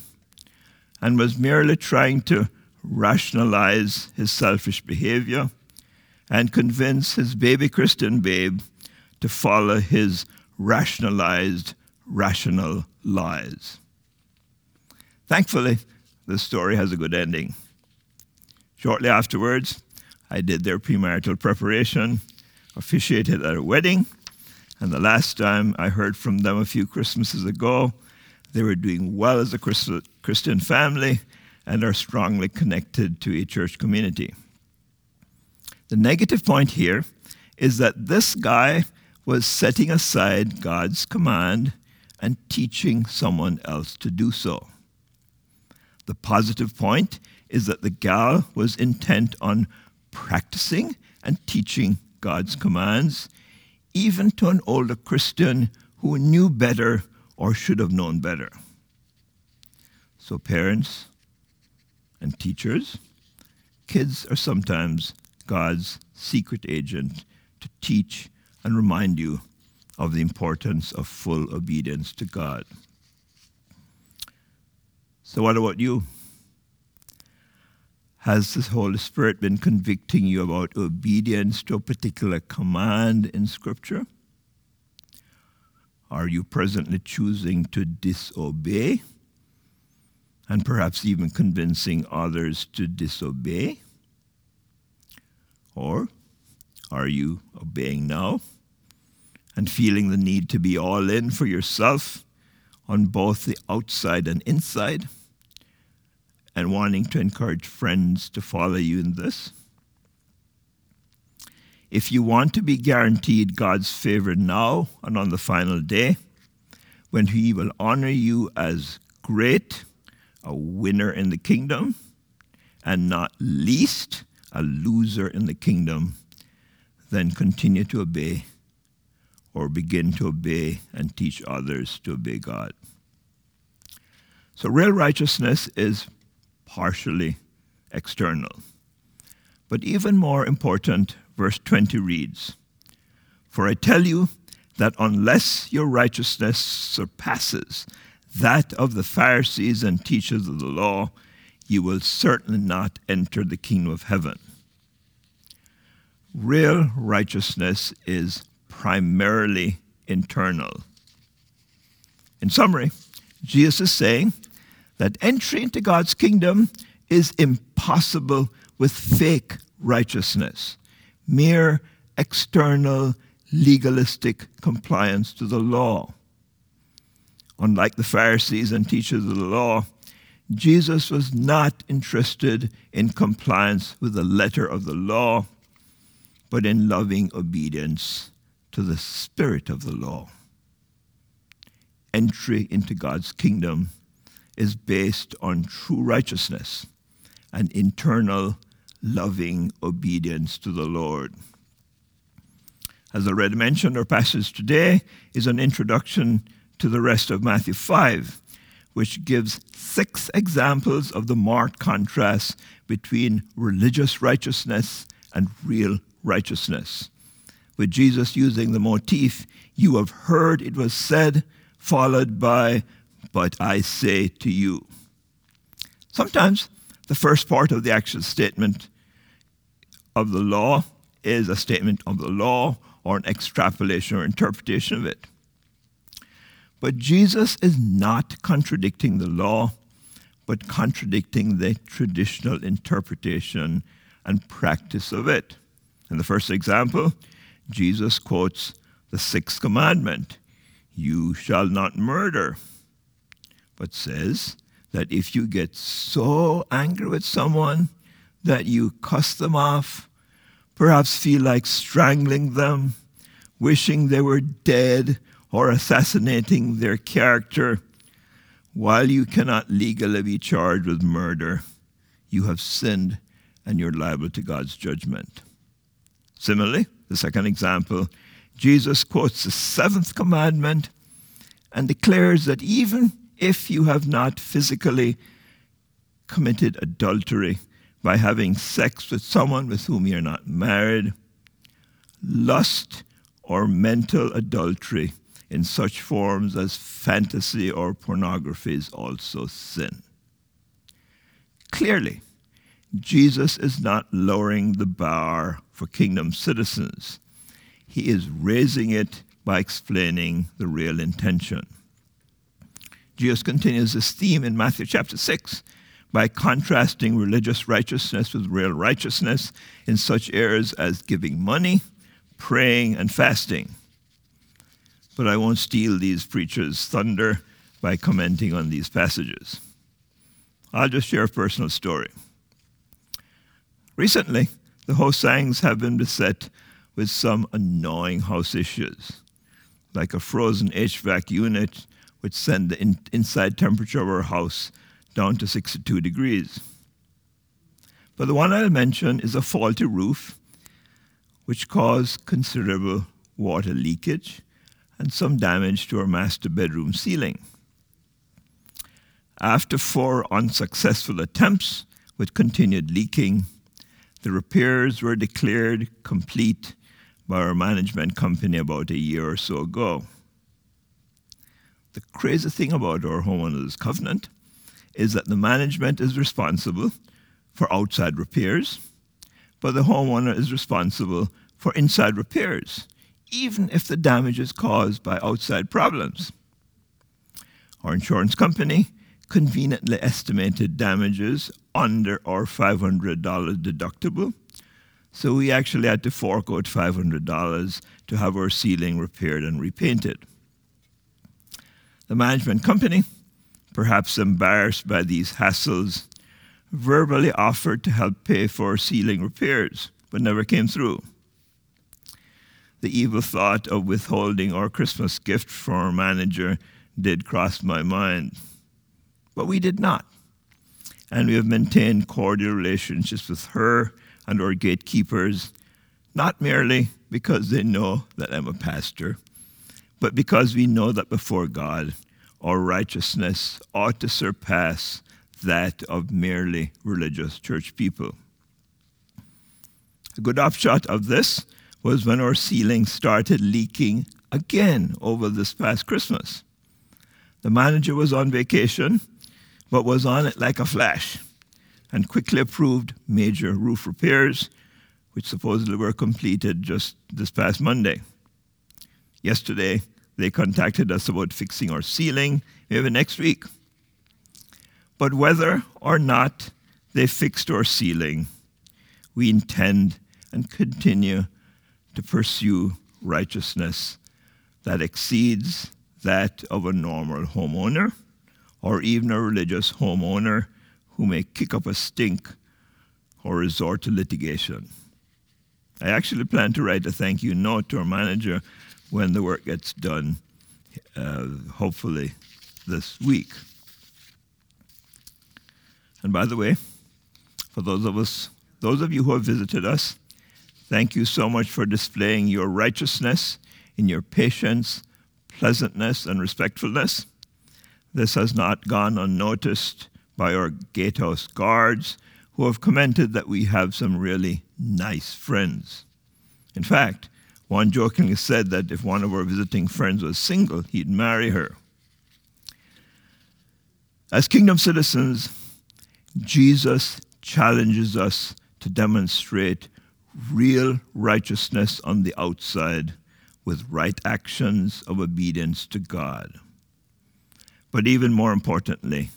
and 1.01 1.17
was 1.17 1.37
merely 1.37 1.75
trying 1.75 2.21
to 2.21 2.49
rationalize 2.83 4.09
his 4.15 4.31
selfish 4.31 4.81
behavior 4.81 5.49
and 6.29 6.51
convince 6.51 7.15
his 7.15 7.35
baby 7.35 7.69
Christian 7.69 8.19
babe 8.19 8.61
to 9.21 9.29
follow 9.29 9.79
his 9.79 10.25
rationalized, 10.57 11.73
rational 12.05 12.85
lies. 13.03 13.79
Thankfully, 15.27 15.79
the 16.27 16.37
story 16.37 16.75
has 16.75 16.91
a 16.91 16.97
good 16.97 17.13
ending. 17.13 17.55
Shortly 18.77 19.09
afterwards, 19.09 19.81
I 20.29 20.41
did 20.41 20.63
their 20.63 20.79
premarital 20.79 21.39
preparation, 21.39 22.21
officiated 22.75 23.43
at 23.43 23.55
a 23.55 23.63
wedding, 23.63 24.05
and 24.79 24.91
the 24.91 24.99
last 24.99 25.37
time 25.37 25.75
I 25.79 25.89
heard 25.89 26.17
from 26.17 26.39
them 26.39 26.57
a 26.57 26.65
few 26.65 26.85
Christmases 26.85 27.45
ago, 27.45 27.93
they 28.53 28.63
were 28.63 28.75
doing 28.75 29.17
well 29.17 29.39
as 29.39 29.53
a 29.53 29.59
Christian 29.59 30.59
family 30.59 31.21
and 31.65 31.83
are 31.83 31.93
strongly 31.93 32.49
connected 32.49 33.19
to 33.21 33.35
a 33.35 33.45
church 33.45 33.77
community. 33.77 34.33
The 35.89 35.95
negative 35.95 36.43
point 36.45 36.71
here 36.71 37.05
is 37.57 37.77
that 37.77 38.07
this 38.07 38.35
guy 38.35 38.83
was 39.25 39.45
setting 39.45 39.89
aside 39.89 40.61
God's 40.61 41.05
command 41.05 41.73
and 42.19 42.37
teaching 42.49 43.05
someone 43.05 43.59
else 43.65 43.95
to 43.97 44.11
do 44.11 44.31
so. 44.31 44.67
The 46.05 46.15
positive 46.15 46.77
point 46.77 47.19
is 47.49 47.65
that 47.65 47.81
the 47.81 47.89
gal 47.89 48.45
was 48.53 48.75
intent 48.75 49.35
on 49.41 49.67
practicing 50.11 50.95
and 51.23 51.45
teaching 51.47 51.97
God's 52.21 52.55
commands, 52.55 53.29
even 53.93 54.31
to 54.31 54.49
an 54.49 54.61
older 54.67 54.95
Christian 54.95 55.69
who 55.97 56.17
knew 56.17 56.49
better 56.49 57.03
or 57.37 57.53
should 57.53 57.79
have 57.79 57.91
known 57.91 58.19
better. 58.19 58.49
So, 60.17 60.37
parents 60.37 61.05
and 62.19 62.37
teachers, 62.39 62.97
kids 63.87 64.25
are 64.27 64.35
sometimes 64.35 65.13
God's 65.45 65.99
secret 66.13 66.65
agent 66.67 67.25
to 67.61 67.69
teach 67.81 68.29
and 68.63 68.75
remind 68.75 69.19
you 69.19 69.41
of 69.97 70.13
the 70.13 70.21
importance 70.21 70.91
of 70.91 71.07
full 71.07 71.53
obedience 71.53 72.11
to 72.13 72.25
God. 72.25 72.65
So, 75.27 75.41
what 75.41 75.57
about 75.57 75.79
you? 75.79 76.03
Has 78.19 78.53
the 78.53 78.61
Holy 78.61 78.99
Spirit 78.99 79.41
been 79.41 79.57
convicting 79.57 80.27
you 80.27 80.43
about 80.43 80.77
obedience 80.77 81.63
to 81.63 81.73
a 81.73 81.79
particular 81.79 82.39
command 82.39 83.25
in 83.33 83.47
Scripture? 83.47 84.05
Are 86.11 86.27
you 86.27 86.43
presently 86.43 86.99
choosing 86.99 87.65
to 87.65 87.85
disobey? 87.85 89.01
And 90.47 90.63
perhaps 90.63 91.03
even 91.03 91.31
convincing 91.31 92.05
others 92.11 92.65
to 92.73 92.85
disobey? 92.85 93.79
Or 95.73 96.07
are 96.91 97.07
you 97.07 97.41
obeying 97.59 98.05
now 98.05 98.41
and 99.55 99.71
feeling 99.71 100.11
the 100.11 100.17
need 100.17 100.49
to 100.49 100.59
be 100.59 100.77
all 100.77 101.09
in 101.09 101.31
for 101.31 101.47
yourself 101.47 102.23
on 102.87 103.05
both 103.05 103.45
the 103.45 103.57
outside 103.69 104.27
and 104.27 104.41
inside 104.43 105.07
and 106.55 106.71
wanting 106.71 107.05
to 107.05 107.19
encourage 107.19 107.65
friends 107.65 108.29
to 108.29 108.41
follow 108.41 108.75
you 108.75 108.99
in 108.99 109.13
this? 109.13 109.51
If 111.91 112.11
you 112.11 112.23
want 112.23 112.53
to 112.55 112.61
be 112.61 112.77
guaranteed 112.77 113.55
God's 113.55 113.91
favor 113.91 114.35
now 114.35 114.89
and 115.03 115.17
on 115.17 115.29
the 115.29 115.37
final 115.37 115.81
day, 115.81 116.17
when 117.09 117.27
He 117.27 117.53
will 117.53 117.71
honor 117.79 118.09
you 118.09 118.49
as 118.55 118.99
great, 119.21 119.85
a 120.43 120.53
winner 120.53 121.09
in 121.11 121.29
the 121.29 121.37
kingdom, 121.37 121.95
and 122.83 123.09
not 123.09 123.31
least, 123.39 124.23
a 124.51 124.61
loser 124.61 125.27
in 125.27 125.45
the 125.45 125.53
kingdom, 125.53 126.15
then 127.11 127.31
continue 127.31 127.83
to 127.85 128.01
obey 128.01 128.45
or 129.55 129.69
begin 129.69 130.11
to 130.11 130.27
obey 130.27 130.81
and 130.93 131.15
teach 131.15 131.41
others 131.47 131.97
to 131.99 132.13
obey 132.13 132.37
God. 132.37 132.73
So, 134.53 134.69
real 134.69 134.91
righteousness 134.91 135.69
is 135.75 136.07
partially 136.65 137.37
external. 137.91 138.59
But 139.69 139.83
even 139.83 140.17
more 140.17 140.45
important, 140.45 141.15
verse 141.35 141.57
20 141.57 141.97
reads 141.97 142.55
For 143.49 143.67
I 143.67 143.73
tell 143.73 144.05
you 144.05 144.29
that 144.77 144.93
unless 144.99 145.71
your 145.71 145.87
righteousness 145.87 146.59
surpasses 146.59 147.87
that 148.35 148.73
of 148.73 148.93
the 148.93 149.03
Pharisees 149.03 149.83
and 149.83 150.03
teachers 150.03 150.47
of 150.47 150.59
the 150.59 150.65
law, 150.65 151.11
you 151.67 151.81
will 151.81 152.01
certainly 152.01 152.59
not 152.59 152.99
enter 153.07 153.43
the 153.43 153.57
kingdom 153.57 153.91
of 153.91 154.03
heaven. 154.03 154.37
Real 156.33 156.91
righteousness 156.97 157.93
is 158.05 158.43
primarily 158.79 159.79
internal. 160.07 160.83
In 162.41 162.49
summary, 162.49 162.91
Jesus 163.43 163.81
is 163.81 163.91
saying 163.91 164.33
that 164.97 165.17
entry 165.21 165.63
into 165.63 165.81
God's 165.81 166.13
kingdom 166.13 166.69
is 167.09 167.31
impossible 167.37 168.49
with 168.77 168.91
fake 168.91 169.55
righteousness, 169.79 170.77
mere 171.27 171.81
external 172.17 173.15
legalistic 173.51 174.47
compliance 174.61 175.33
to 175.33 175.47
the 175.47 175.59
law. 175.59 176.13
Unlike 177.57 177.95
the 177.95 178.03
Pharisees 178.03 178.71
and 178.71 178.87
teachers 178.87 179.23
of 179.23 179.35
the 179.35 179.45
law, 179.45 179.85
Jesus 180.53 181.09
was 181.09 181.33
not 181.33 181.83
interested 181.87 182.71
in 182.91 183.09
compliance 183.09 183.95
with 183.99 184.13
the 184.13 184.23
letter 184.23 184.65
of 184.65 184.85
the 184.85 184.93
law, 184.93 185.45
but 186.49 186.65
in 186.65 186.87
loving 186.87 187.31
obedience 187.33 188.31
to 188.75 188.81
the 188.81 188.97
spirit 188.97 189.69
of 189.69 189.85
the 189.85 189.95
law. 189.95 190.27
Entry 192.13 192.67
into 192.69 192.93
God's 192.93 193.31
kingdom 193.31 193.87
is 194.57 194.75
based 194.75 195.33
on 195.41 195.63
true 195.63 196.03
righteousness 196.03 196.85
and 197.53 197.71
internal 197.71 198.57
loving 199.01 199.71
obedience 199.81 200.57
to 200.57 200.73
the 200.73 200.83
Lord. 200.83 201.35
As 203.13 203.25
I 203.25 203.31
already 203.31 203.55
mentioned, 203.55 203.97
our 203.97 204.03
passage 204.03 204.51
today 204.51 205.03
is 205.33 205.47
an 205.47 205.57
introduction 205.57 206.45
to 206.79 206.89
the 206.89 206.99
rest 206.99 207.31
of 207.31 207.41
Matthew 207.41 207.73
5, 207.73 208.41
which 208.91 209.23
gives 209.23 209.61
six 209.73 210.29
examples 210.33 211.13
of 211.13 211.27
the 211.27 211.35
marked 211.37 211.79
contrast 211.79 212.59
between 212.87 213.43
religious 213.55 214.21
righteousness 214.21 215.07
and 215.33 215.47
real 215.63 215.99
righteousness. 216.25 217.09
With 217.77 217.91
Jesus 217.91 218.35
using 218.35 218.71
the 218.71 218.79
motif, 218.79 219.45
You 219.75 219.97
have 219.97 220.09
heard 220.09 220.61
it 220.61 220.75
was 220.75 220.93
said, 220.93 221.43
followed 221.77 222.39
by, 222.39 222.83
But 223.33 223.55
I 223.59 223.81
say 223.81 224.27
to 224.27 224.49
you. 224.49 224.85
Sometimes 226.11 226.69
the 227.07 227.15
first 227.15 227.49
part 227.49 227.71
of 227.71 227.83
the 227.83 227.91
actual 227.91 228.21
statement 228.21 228.87
of 230.15 230.31
the 230.31 230.39
law 230.39 230.85
is 231.23 231.49
a 231.49 231.55
statement 231.55 232.01
of 232.07 232.17
the 232.17 232.29
law 232.29 232.77
or 233.03 233.17
an 233.17 233.25
extrapolation 233.25 234.17
or 234.17 234.23
interpretation 234.23 234.97
of 234.97 235.05
it. 235.05 235.27
But 236.79 236.97
Jesus 236.97 237.57
is 237.61 237.77
not 237.77 238.41
contradicting 238.41 239.17
the 239.17 239.27
law, 239.27 239.73
but 240.45 240.67
contradicting 240.67 241.57
the 241.57 241.75
traditional 241.85 242.63
interpretation 242.63 243.83
and 244.25 244.47
practice 244.47 245.11
of 245.11 245.27
it. 245.27 245.57
In 246.09 246.17
the 246.17 246.23
first 246.23 246.49
example, 246.49 247.13
Jesus 247.69 248.19
quotes 248.19 248.73
the 249.11 249.19
sixth 249.19 249.61
commandment 249.61 250.37
You 250.93 251.33
shall 251.33 251.67
not 251.67 251.97
murder, 251.97 252.57
but 253.75 253.93
says 253.93 254.57
that 254.91 255.11
if 255.11 255.35
you 255.35 255.47
get 255.47 255.75
so 255.75 256.65
angry 256.71 257.07
with 257.07 257.23
someone 257.23 257.89
that 258.43 258.65
you 258.65 258.91
cuss 259.01 259.33
them 259.33 259.55
off, 259.55 260.09
perhaps 260.75 261.17
feel 261.17 261.41
like 261.41 261.65
strangling 261.65 262.53
them, 262.53 262.93
wishing 263.59 264.07
they 264.07 264.21
were 264.21 264.41
dead, 264.41 265.19
or 265.51 265.69
assassinating 265.69 266.79
their 266.79 266.97
character, 266.97 267.79
while 268.73 269.09
you 269.09 269.25
cannot 269.25 269.69
legally 269.69 270.21
be 270.21 270.37
charged 270.37 270.85
with 270.85 271.01
murder, 271.01 271.61
you 272.29 272.43
have 272.43 272.59
sinned 272.59 273.19
and 273.65 273.79
you're 273.79 273.91
liable 273.91 274.29
to 274.29 274.41
God's 274.41 274.75
judgment. 274.75 275.41
Similarly, 276.37 276.87
the 277.09 277.17
second 277.17 277.45
example, 277.45 278.07
Jesus 278.55 279.03
quotes 279.03 279.43
the 279.43 279.51
seventh 279.51 280.15
commandment 280.15 280.89
and 281.71 281.87
declares 281.87 282.45
that 282.45 282.63
even 282.63 283.11
if 283.37 283.69
you 283.69 283.83
have 283.85 284.07
not 284.07 284.39
physically 284.39 285.17
committed 286.27 286.77
adultery, 286.81 287.59
by 288.05 288.17
having 288.17 288.53
sex 288.53 289.09
with 289.09 289.23
someone 289.23 289.67
with 289.67 289.87
whom 289.87 290.05
you're 290.05 290.21
not 290.21 290.47
married. 290.47 291.11
Lust 292.23 293.01
or 293.41 293.67
mental 293.67 294.31
adultery 294.33 295.11
in 295.49 295.63
such 295.63 296.01
forms 296.01 296.55
as 296.55 296.77
fantasy 296.77 297.71
or 297.71 297.95
pornography 297.95 298.75
is 298.75 298.89
also 298.89 299.47
sin. 299.47 300.03
Clearly, 301.71 302.21
Jesus 302.99 303.57
is 303.57 303.79
not 303.79 304.07
lowering 304.11 304.73
the 304.73 304.85
bar 304.85 305.59
for 305.71 305.87
kingdom 305.87 306.31
citizens. 306.31 307.19
He 307.87 308.09
is 308.09 308.29
raising 308.29 308.91
it 308.91 309.23
by 309.43 309.59
explaining 309.59 310.47
the 310.57 310.67
real 310.67 310.99
intention. 310.99 311.65
Jesus 313.17 313.43
continues 313.43 313.93
this 313.93 314.11
theme 314.11 314.43
in 314.43 314.57
Matthew 314.57 314.85
chapter 314.85 315.17
6 315.17 315.63
by 316.11 316.27
contrasting 316.27 317.17
religious 317.17 317.67
righteousness 317.67 318.33
with 318.33 318.47
real 318.47 318.71
righteousness 318.71 319.51
in 319.85 319.97
such 319.97 320.33
areas 320.33 320.73
as 320.73 321.01
giving 321.01 321.39
money, 321.39 321.81
praying, 322.37 322.95
and 322.95 323.13
fasting. 323.13 323.75
But 325.17 325.27
I 325.27 325.37
won't 325.37 325.57
steal 325.57 325.97
these 325.97 326.25
preachers' 326.25 326.85
thunder 326.85 327.41
by 327.81 327.97
commenting 327.97 328.53
on 328.53 328.69
these 328.69 328.89
passages. 328.89 329.61
I'll 330.73 330.89
just 330.89 331.07
share 331.07 331.23
a 331.23 331.29
personal 331.29 331.69
story. 331.69 332.09
Recently, 333.95 334.49
the 334.87 334.95
Ho 334.95 335.11
Sangs 335.11 335.61
have 335.61 335.79
been 335.79 335.97
beset 335.97 336.49
with 336.95 337.09
some 337.09 337.47
annoying 337.53 338.21
house 338.21 338.53
issues, 338.53 339.21
like 339.93 340.13
a 340.13 340.19
frozen 340.19 340.69
HVAC 340.71 341.31
unit 341.31 341.85
which 342.19 342.33
sent 342.33 342.69
the 342.69 342.81
in- 342.81 342.99
inside 343.13 343.57
temperature 343.57 344.01
of 344.01 344.09
our 344.09 344.23
house 344.23 344.71
down 345.13 345.37
to 345.37 345.47
62 345.47 346.01
degrees. 346.01 346.59
But 348.17 348.27
the 348.27 348.33
one 348.33 348.51
I'll 348.51 348.69
mention 348.69 349.19
is 349.19 349.35
a 349.35 349.41
faulty 349.41 349.85
roof, 349.85 350.37
which 351.45 351.69
caused 351.69 352.25
considerable 352.25 353.07
water 353.37 353.73
leakage 353.73 354.41
and 354.99 355.13
some 355.13 355.37
damage 355.37 355.87
to 355.89 355.99
our 355.99 356.07
master 356.07 356.49
bedroom 356.49 356.93
ceiling. 356.93 357.39
After 359.39 359.77
four 359.77 360.25
unsuccessful 360.33 361.19
attempts 361.21 361.85
with 362.17 362.33
continued 362.33 362.91
leaking, 362.91 363.45
the 364.25 364.31
repairs 364.31 365.03
were 365.03 365.15
declared 365.15 365.87
complete 366.01 366.73
by 367.27 367.37
our 367.37 367.53
management 367.53 368.15
company 368.15 368.57
about 368.57 368.89
a 368.89 368.97
year 368.97 369.29
or 369.29 369.37
so 369.37 369.59
ago. 369.59 370.01
The 371.93 372.01
crazy 372.11 372.49
thing 372.49 372.73
about 372.73 373.05
our 373.05 373.21
homeowners 373.21 373.77
covenant 373.77 374.29
is 374.95 375.13
that 375.13 375.27
the 375.27 375.37
management 375.37 376.01
is 376.01 376.17
responsible 376.17 376.91
for 377.53 377.71
outside 377.71 378.17
repairs, 378.17 378.79
but 379.61 379.75
the 379.75 379.83
homeowner 379.83 380.35
is 380.35 380.51
responsible 380.51 381.29
for 381.55 381.71
inside 381.73 382.17
repairs, 382.17 382.87
even 383.29 383.69
if 383.69 383.87
the 383.87 383.95
damage 383.95 384.39
is 384.39 384.51
caused 384.51 385.03
by 385.03 385.19
outside 385.21 385.69
problems. 385.69 386.31
Our 387.83 387.93
insurance 387.93 388.33
company 388.33 388.87
conveniently 389.29 390.01
estimated 390.01 390.77
damages 390.77 391.51
under 391.73 392.21
our 392.25 392.45
$500 392.45 393.21
deductible, 393.21 394.33
so 395.11 395.33
we 395.33 395.51
actually 395.51 395.87
had 395.87 396.03
to 396.03 396.11
fork 396.11 396.49
out 396.49 396.65
$500 396.65 397.81
to 398.07 398.17
have 398.17 398.35
our 398.35 398.49
ceiling 398.49 398.99
repaired 398.99 399.43
and 399.43 399.61
repainted. 399.61 400.25
The 402.07 402.15
management 402.15 402.63
company, 402.63 403.03
perhaps 403.73 404.17
embarrassed 404.17 404.87
by 404.87 405.03
these 405.03 405.33
hassles, 405.33 406.05
verbally 406.71 407.31
offered 407.31 407.83
to 407.83 407.91
help 407.91 408.23
pay 408.23 408.47
for 408.47 408.77
ceiling 408.77 409.21
repairs, 409.21 409.91
but 410.11 410.21
never 410.21 410.43
came 410.43 410.67
through. 410.67 411.01
The 412.81 412.99
evil 412.99 413.21
thought 413.21 413.67
of 413.67 413.85
withholding 413.85 414.53
our 414.53 414.69
Christmas 414.69 415.17
gift 415.17 415.49
from 415.49 415.75
our 415.75 415.91
manager 415.91 416.57
did 416.99 417.25
cross 417.25 417.63
my 417.63 417.81
mind, 417.81 418.37
but 419.35 419.47
we 419.47 419.59
did 419.59 419.79
not. 419.79 420.05
And 421.11 421.27
we 421.27 421.35
have 421.35 421.45
maintained 421.45 422.07
cordial 422.07 422.53
relationships 422.53 423.29
with 423.29 423.45
her 423.47 423.93
and 424.27 424.41
our 424.41 424.53
gatekeepers, 424.53 425.53
not 426.15 426.41
merely 426.41 426.89
because 427.11 427.49
they 427.49 427.63
know 427.63 428.05
that 428.17 428.33
I'm 428.33 428.47
a 428.47 428.53
pastor, 428.53 429.17
but 429.99 430.15
because 430.15 430.55
we 430.55 430.65
know 430.65 430.91
that 430.91 431.09
before 431.09 431.47
God, 431.47 431.93
our 432.41 432.59
righteousness 432.59 433.59
ought 433.73 433.99
to 433.99 434.09
surpass 434.09 435.01
that 435.43 435.83
of 435.83 436.11
merely 436.11 436.71
religious 436.83 437.39
church 437.39 437.75
people. 437.75 438.15
A 440.17 440.21
good 440.21 440.39
upshot 440.39 440.85
of 440.87 441.07
this 441.07 441.45
was 441.83 442.05
when 442.05 442.21
our 442.21 442.33
ceiling 442.33 442.85
started 442.85 443.41
leaking 443.41 444.07
again 444.31 444.95
over 445.01 445.29
this 445.29 445.53
past 445.53 445.85
Christmas. 445.85 446.43
The 447.41 447.49
manager 447.49 447.93
was 447.93 448.11
on 448.11 448.31
vacation, 448.31 449.01
but 449.69 449.85
was 449.85 450.05
on 450.05 450.25
it 450.25 450.39
like 450.39 450.59
a 450.59 450.65
flash 450.65 451.17
and 451.91 452.09
quickly 452.09 452.41
approved 452.41 452.93
major 453.07 453.53
roof 453.53 453.87
repairs, 453.87 454.49
which 455.13 455.27
supposedly 455.27 455.75
were 455.75 455.93
completed 455.93 456.61
just 456.61 456.95
this 457.13 457.31
past 457.31 457.61
Monday. 457.61 458.01
Yesterday, 459.21 459.81
they 460.17 460.29
contacted 460.29 460.91
us 460.91 461.09
about 461.09 461.33
fixing 461.33 461.71
our 461.71 461.81
ceiling, 461.81 462.41
maybe 462.69 462.89
next 462.89 463.17
week. 463.17 463.45
But 464.97 465.13
whether 465.13 465.63
or 465.81 465.99
not 465.99 466.51
they 466.93 467.07
fixed 467.07 467.49
our 467.49 467.63
ceiling, 467.63 468.27
we 469.13 469.29
intend 469.29 469.99
and 470.31 470.49
continue 470.49 471.23
to 471.95 472.03
pursue 472.03 472.73
righteousness 473.01 473.97
that 474.63 474.81
exceeds 474.81 475.71
that 476.03 476.43
of 476.51 476.65
a 476.65 476.73
normal 476.73 477.25
homeowner 477.25 477.93
or 478.65 478.81
even 478.81 479.11
a 479.11 479.21
religious 479.21 479.71
homeowner 479.73 480.47
who 480.97 481.05
may 481.05 481.23
kick 481.23 481.53
up 481.53 481.65
a 481.65 481.73
stink 481.73 482.27
or 483.23 483.37
resort 483.37 483.81
to 483.83 483.91
litigation. 483.91 484.67
I 485.81 485.89
actually 485.89 486.25
plan 486.25 486.51
to 486.53 486.63
write 486.63 486.85
a 486.85 486.91
thank 486.91 487.23
you 487.23 487.33
note 487.33 487.69
to 487.69 487.77
our 487.77 487.85
manager 487.85 488.41
when 488.89 489.13
the 489.13 489.23
work 489.23 489.45
gets 489.45 489.71
done, 489.71 490.17
uh, 490.97 491.27
hopefully 491.53 492.13
this 492.67 492.99
week. 492.99 493.31
And 496.03 496.11
by 496.11 496.25
the 496.25 496.35
way, 496.35 496.55
for 497.51 497.61
those 497.61 497.85
of 497.85 497.97
us, 497.97 498.29
those 498.59 498.81
of 498.81 498.91
you 498.91 499.03
who 499.03 499.13
have 499.13 499.23
visited 499.23 499.63
us, 499.63 499.95
Thank 500.67 500.95
you 500.95 501.05
so 501.05 501.29
much 501.29 501.51
for 501.51 501.67
displaying 501.67 502.27
your 502.27 502.47
righteousness 502.47 503.37
in 503.77 503.87
your 503.87 504.01
patience, 504.01 504.81
pleasantness, 505.37 506.07
and 506.07 506.19
respectfulness. 506.19 507.05
This 507.95 508.15
has 508.15 508.35
not 508.35 508.67
gone 508.67 508.97
unnoticed 508.97 509.87
by 510.17 510.35
our 510.35 510.49
gatehouse 510.49 511.27
guards, 511.27 511.97
who 512.33 512.45
have 512.45 512.59
commented 512.59 513.13
that 513.13 513.29
we 513.29 513.45
have 513.45 513.73
some 513.73 513.97
really 513.97 514.43
nice 514.59 515.13
friends. 515.13 515.85
In 516.55 516.63
fact, 516.63 517.07
one 517.47 517.71
jokingly 517.71 518.15
said 518.15 518.49
that 518.49 518.69
if 518.69 518.83
one 518.83 519.01
of 519.01 519.13
our 519.13 519.23
visiting 519.23 519.67
friends 519.67 520.03
was 520.03 520.17
single, 520.17 520.63
he'd 520.63 520.89
marry 520.89 521.29
her. 521.29 521.55
As 524.11 524.27
kingdom 524.27 524.57
citizens, 524.57 525.29
Jesus 526.17 526.99
challenges 527.21 527.95
us 527.95 528.35
to 528.59 528.67
demonstrate 528.67 529.69
real 530.33 530.81
righteousness 530.93 531.79
on 531.85 532.03
the 532.03 532.13
outside 532.17 532.95
with 533.45 533.65
right 533.69 533.97
actions 534.03 534.83
of 534.85 534.99
obedience 534.99 535.65
to 535.67 535.79
God. 535.79 536.41
But 537.75 537.87
even 537.87 538.13
more 538.13 538.31
importantly, 538.31 539.09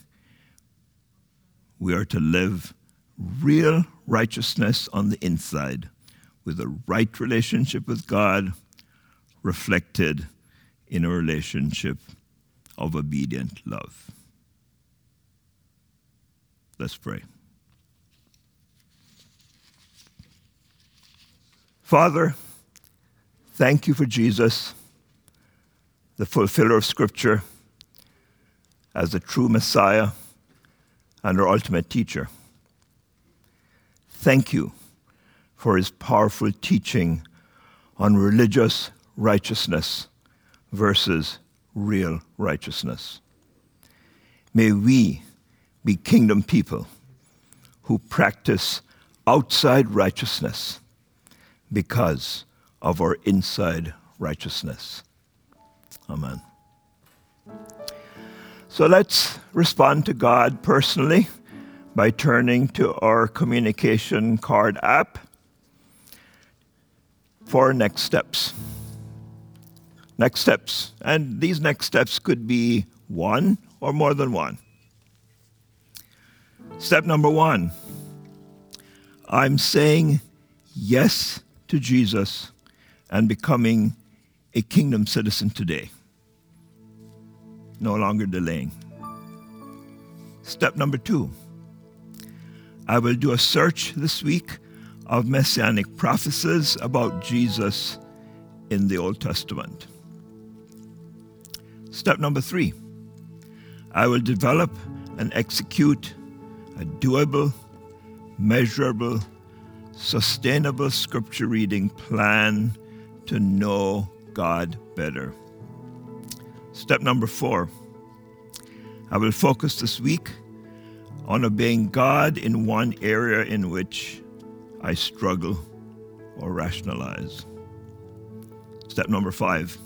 we 1.78 1.94
are 1.94 2.04
to 2.06 2.18
live 2.18 2.74
real 3.16 3.84
righteousness 4.04 4.88
on 4.92 5.11
the 5.11 5.24
inside 5.24 5.88
with 6.44 6.59
a 6.59 6.76
right 6.88 7.20
relationship 7.20 7.86
with 7.86 8.09
God 8.09 8.52
reflected 9.44 10.26
in 10.88 11.04
a 11.04 11.09
relationship 11.09 11.98
of 12.76 12.96
obedient 12.96 13.64
love. 13.64 14.11
Let's 16.80 16.96
pray. 16.96 17.22
Father, 21.80 22.34
thank 23.52 23.86
you 23.86 23.94
for 23.94 24.04
Jesus, 24.04 24.74
the 26.16 26.26
fulfiller 26.26 26.76
of 26.76 26.84
Scripture, 26.84 27.44
as 28.95 29.11
the 29.11 29.20
true 29.20 29.49
Messiah 29.49 30.09
and 31.22 31.41
our 31.41 31.49
ultimate 31.49 31.91
teacher. 31.91 32.28
Thank 34.09 34.53
you 34.53 34.72
for 35.57 35.76
his 35.76 35.91
powerful 35.91 36.53
teaching 36.53 37.26
on 37.97 38.16
religious 38.16 38.91
righteousness 39.16 40.09
versus 40.72 41.39
real 41.74 42.20
righteousness. 42.36 43.20
May 44.55 44.72
we 44.72 45.22
be 45.84 45.97
kingdom 45.97 46.43
people 46.43 46.86
who 47.82 47.99
practice 47.99 48.82
outside 49.26 49.91
righteousness 49.91 50.80
because 51.72 52.45
of 52.82 53.01
our 53.01 53.16
inside 53.24 53.95
righteousness. 54.18 55.03
Amen. 56.09 56.41
So 58.69 58.87
let's 58.87 59.39
respond 59.53 60.07
to 60.07 60.14
God 60.14 60.62
personally 60.62 61.27
by 61.97 62.11
turning 62.11 62.69
to 62.69 62.95
our 62.95 63.27
communication 63.27 64.39
card 64.39 64.79
app 64.83 65.19
for 67.45 67.73
next 67.73 68.03
steps. 68.03 68.53
Next 70.19 70.41
steps. 70.41 70.93
And 71.01 71.41
these 71.41 71.61
next 71.61 71.87
steps 71.87 72.19
could 72.19 72.47
be 72.47 72.87
one 73.09 73.59
or 73.81 73.93
more 73.93 74.14
than 74.14 74.33
one. 74.33 74.59
Step 76.79 77.05
number 77.05 77.31
one 77.31 77.73
I'm 79.29 79.59
saying 79.59 80.21
yes 80.75 81.41
to 81.69 81.81
Jesus 81.81 82.53
and 83.11 83.29
becoming 83.29 83.97
a 84.55 84.62
kingdom 84.62 85.07
citizen 85.07 85.51
today. 85.51 85.91
No 87.81 87.95
longer 87.95 88.26
delaying. 88.26 88.72
Step 90.43 90.76
number 90.76 90.97
two 90.99 91.31
I 92.89 92.99
will 92.99 93.14
do 93.14 93.33
a 93.33 93.39
search 93.39 93.93
this 93.95 94.22
week 94.22 94.59
of 95.07 95.26
messianic 95.26 95.97
prophecies 95.97 96.76
about 96.81 97.22
Jesus 97.22 97.99
in 98.70 98.89
the 98.89 98.97
Old 98.97 99.20
Testament. 99.20 99.87
Step 101.91 102.18
number 102.18 102.41
three 102.41 102.72
I 103.93 104.07
will 104.07 104.20
develop 104.20 104.76
and 105.18 105.33
execute 105.35 106.14
a 106.81 106.85
doable, 106.85 107.53
measurable, 108.39 109.20
sustainable 109.93 110.91
scripture 110.91 111.47
reading 111.47 111.91
plan 111.91 112.76
to 113.26 113.41
know 113.41 114.09
God 114.33 114.79
better. 114.95 115.35
Step 116.79 117.01
number 117.01 117.26
four 117.26 117.68
I 119.11 119.18
will 119.18 119.33
focus 119.33 119.81
this 119.81 120.01
week 120.01 120.31
on 121.26 121.45
obeying 121.45 121.89
God 121.89 122.39
in 122.39 122.66
one 122.66 122.95
area 123.03 123.43
in 123.43 123.68
which 123.68 124.22
I 124.81 124.95
struggle 124.95 125.59
or 126.39 126.53
rationalize. 126.53 127.47
Step 128.87 129.09
number 129.09 129.33
five 129.33 129.76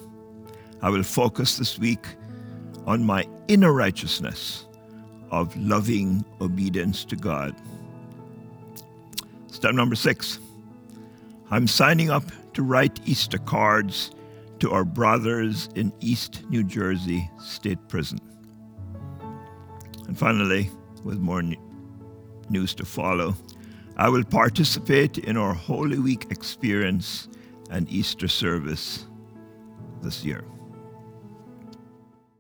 I 0.83 0.91
will 0.91 1.03
focus 1.03 1.57
this 1.57 1.79
week 1.79 2.05
on 2.85 3.03
my 3.05 3.27
inner 3.49 3.73
righteousness 3.73 4.67
of 5.31 5.57
loving 5.57 6.23
obedience 6.43 7.07
to 7.07 7.17
God. 7.17 7.57
Step 9.47 9.75
number 9.75 9.95
six 9.95 10.39
I'm 11.51 11.67
signing 11.67 12.11
up 12.11 12.25
to 12.53 12.63
write 12.63 13.01
Easter 13.07 13.39
cards 13.39 14.11
to 14.63 14.71
our 14.71 14.85
brothers 14.85 15.69
in 15.75 15.93
East 15.99 16.45
New 16.49 16.63
Jersey 16.63 17.29
State 17.41 17.81
Prison. 17.89 18.21
And 20.07 20.17
finally, 20.17 20.71
with 21.03 21.19
more 21.19 21.43
news 22.49 22.73
to 22.75 22.85
follow, 22.85 23.35
I 23.97 24.09
will 24.09 24.23
participate 24.23 25.19
in 25.19 25.37
our 25.37 25.53
Holy 25.53 25.99
Week 25.99 26.29
experience 26.31 27.27
and 27.73 27.91
Easter 27.91 28.29
service 28.29 29.07
this 30.01 30.25
year. 30.25 30.45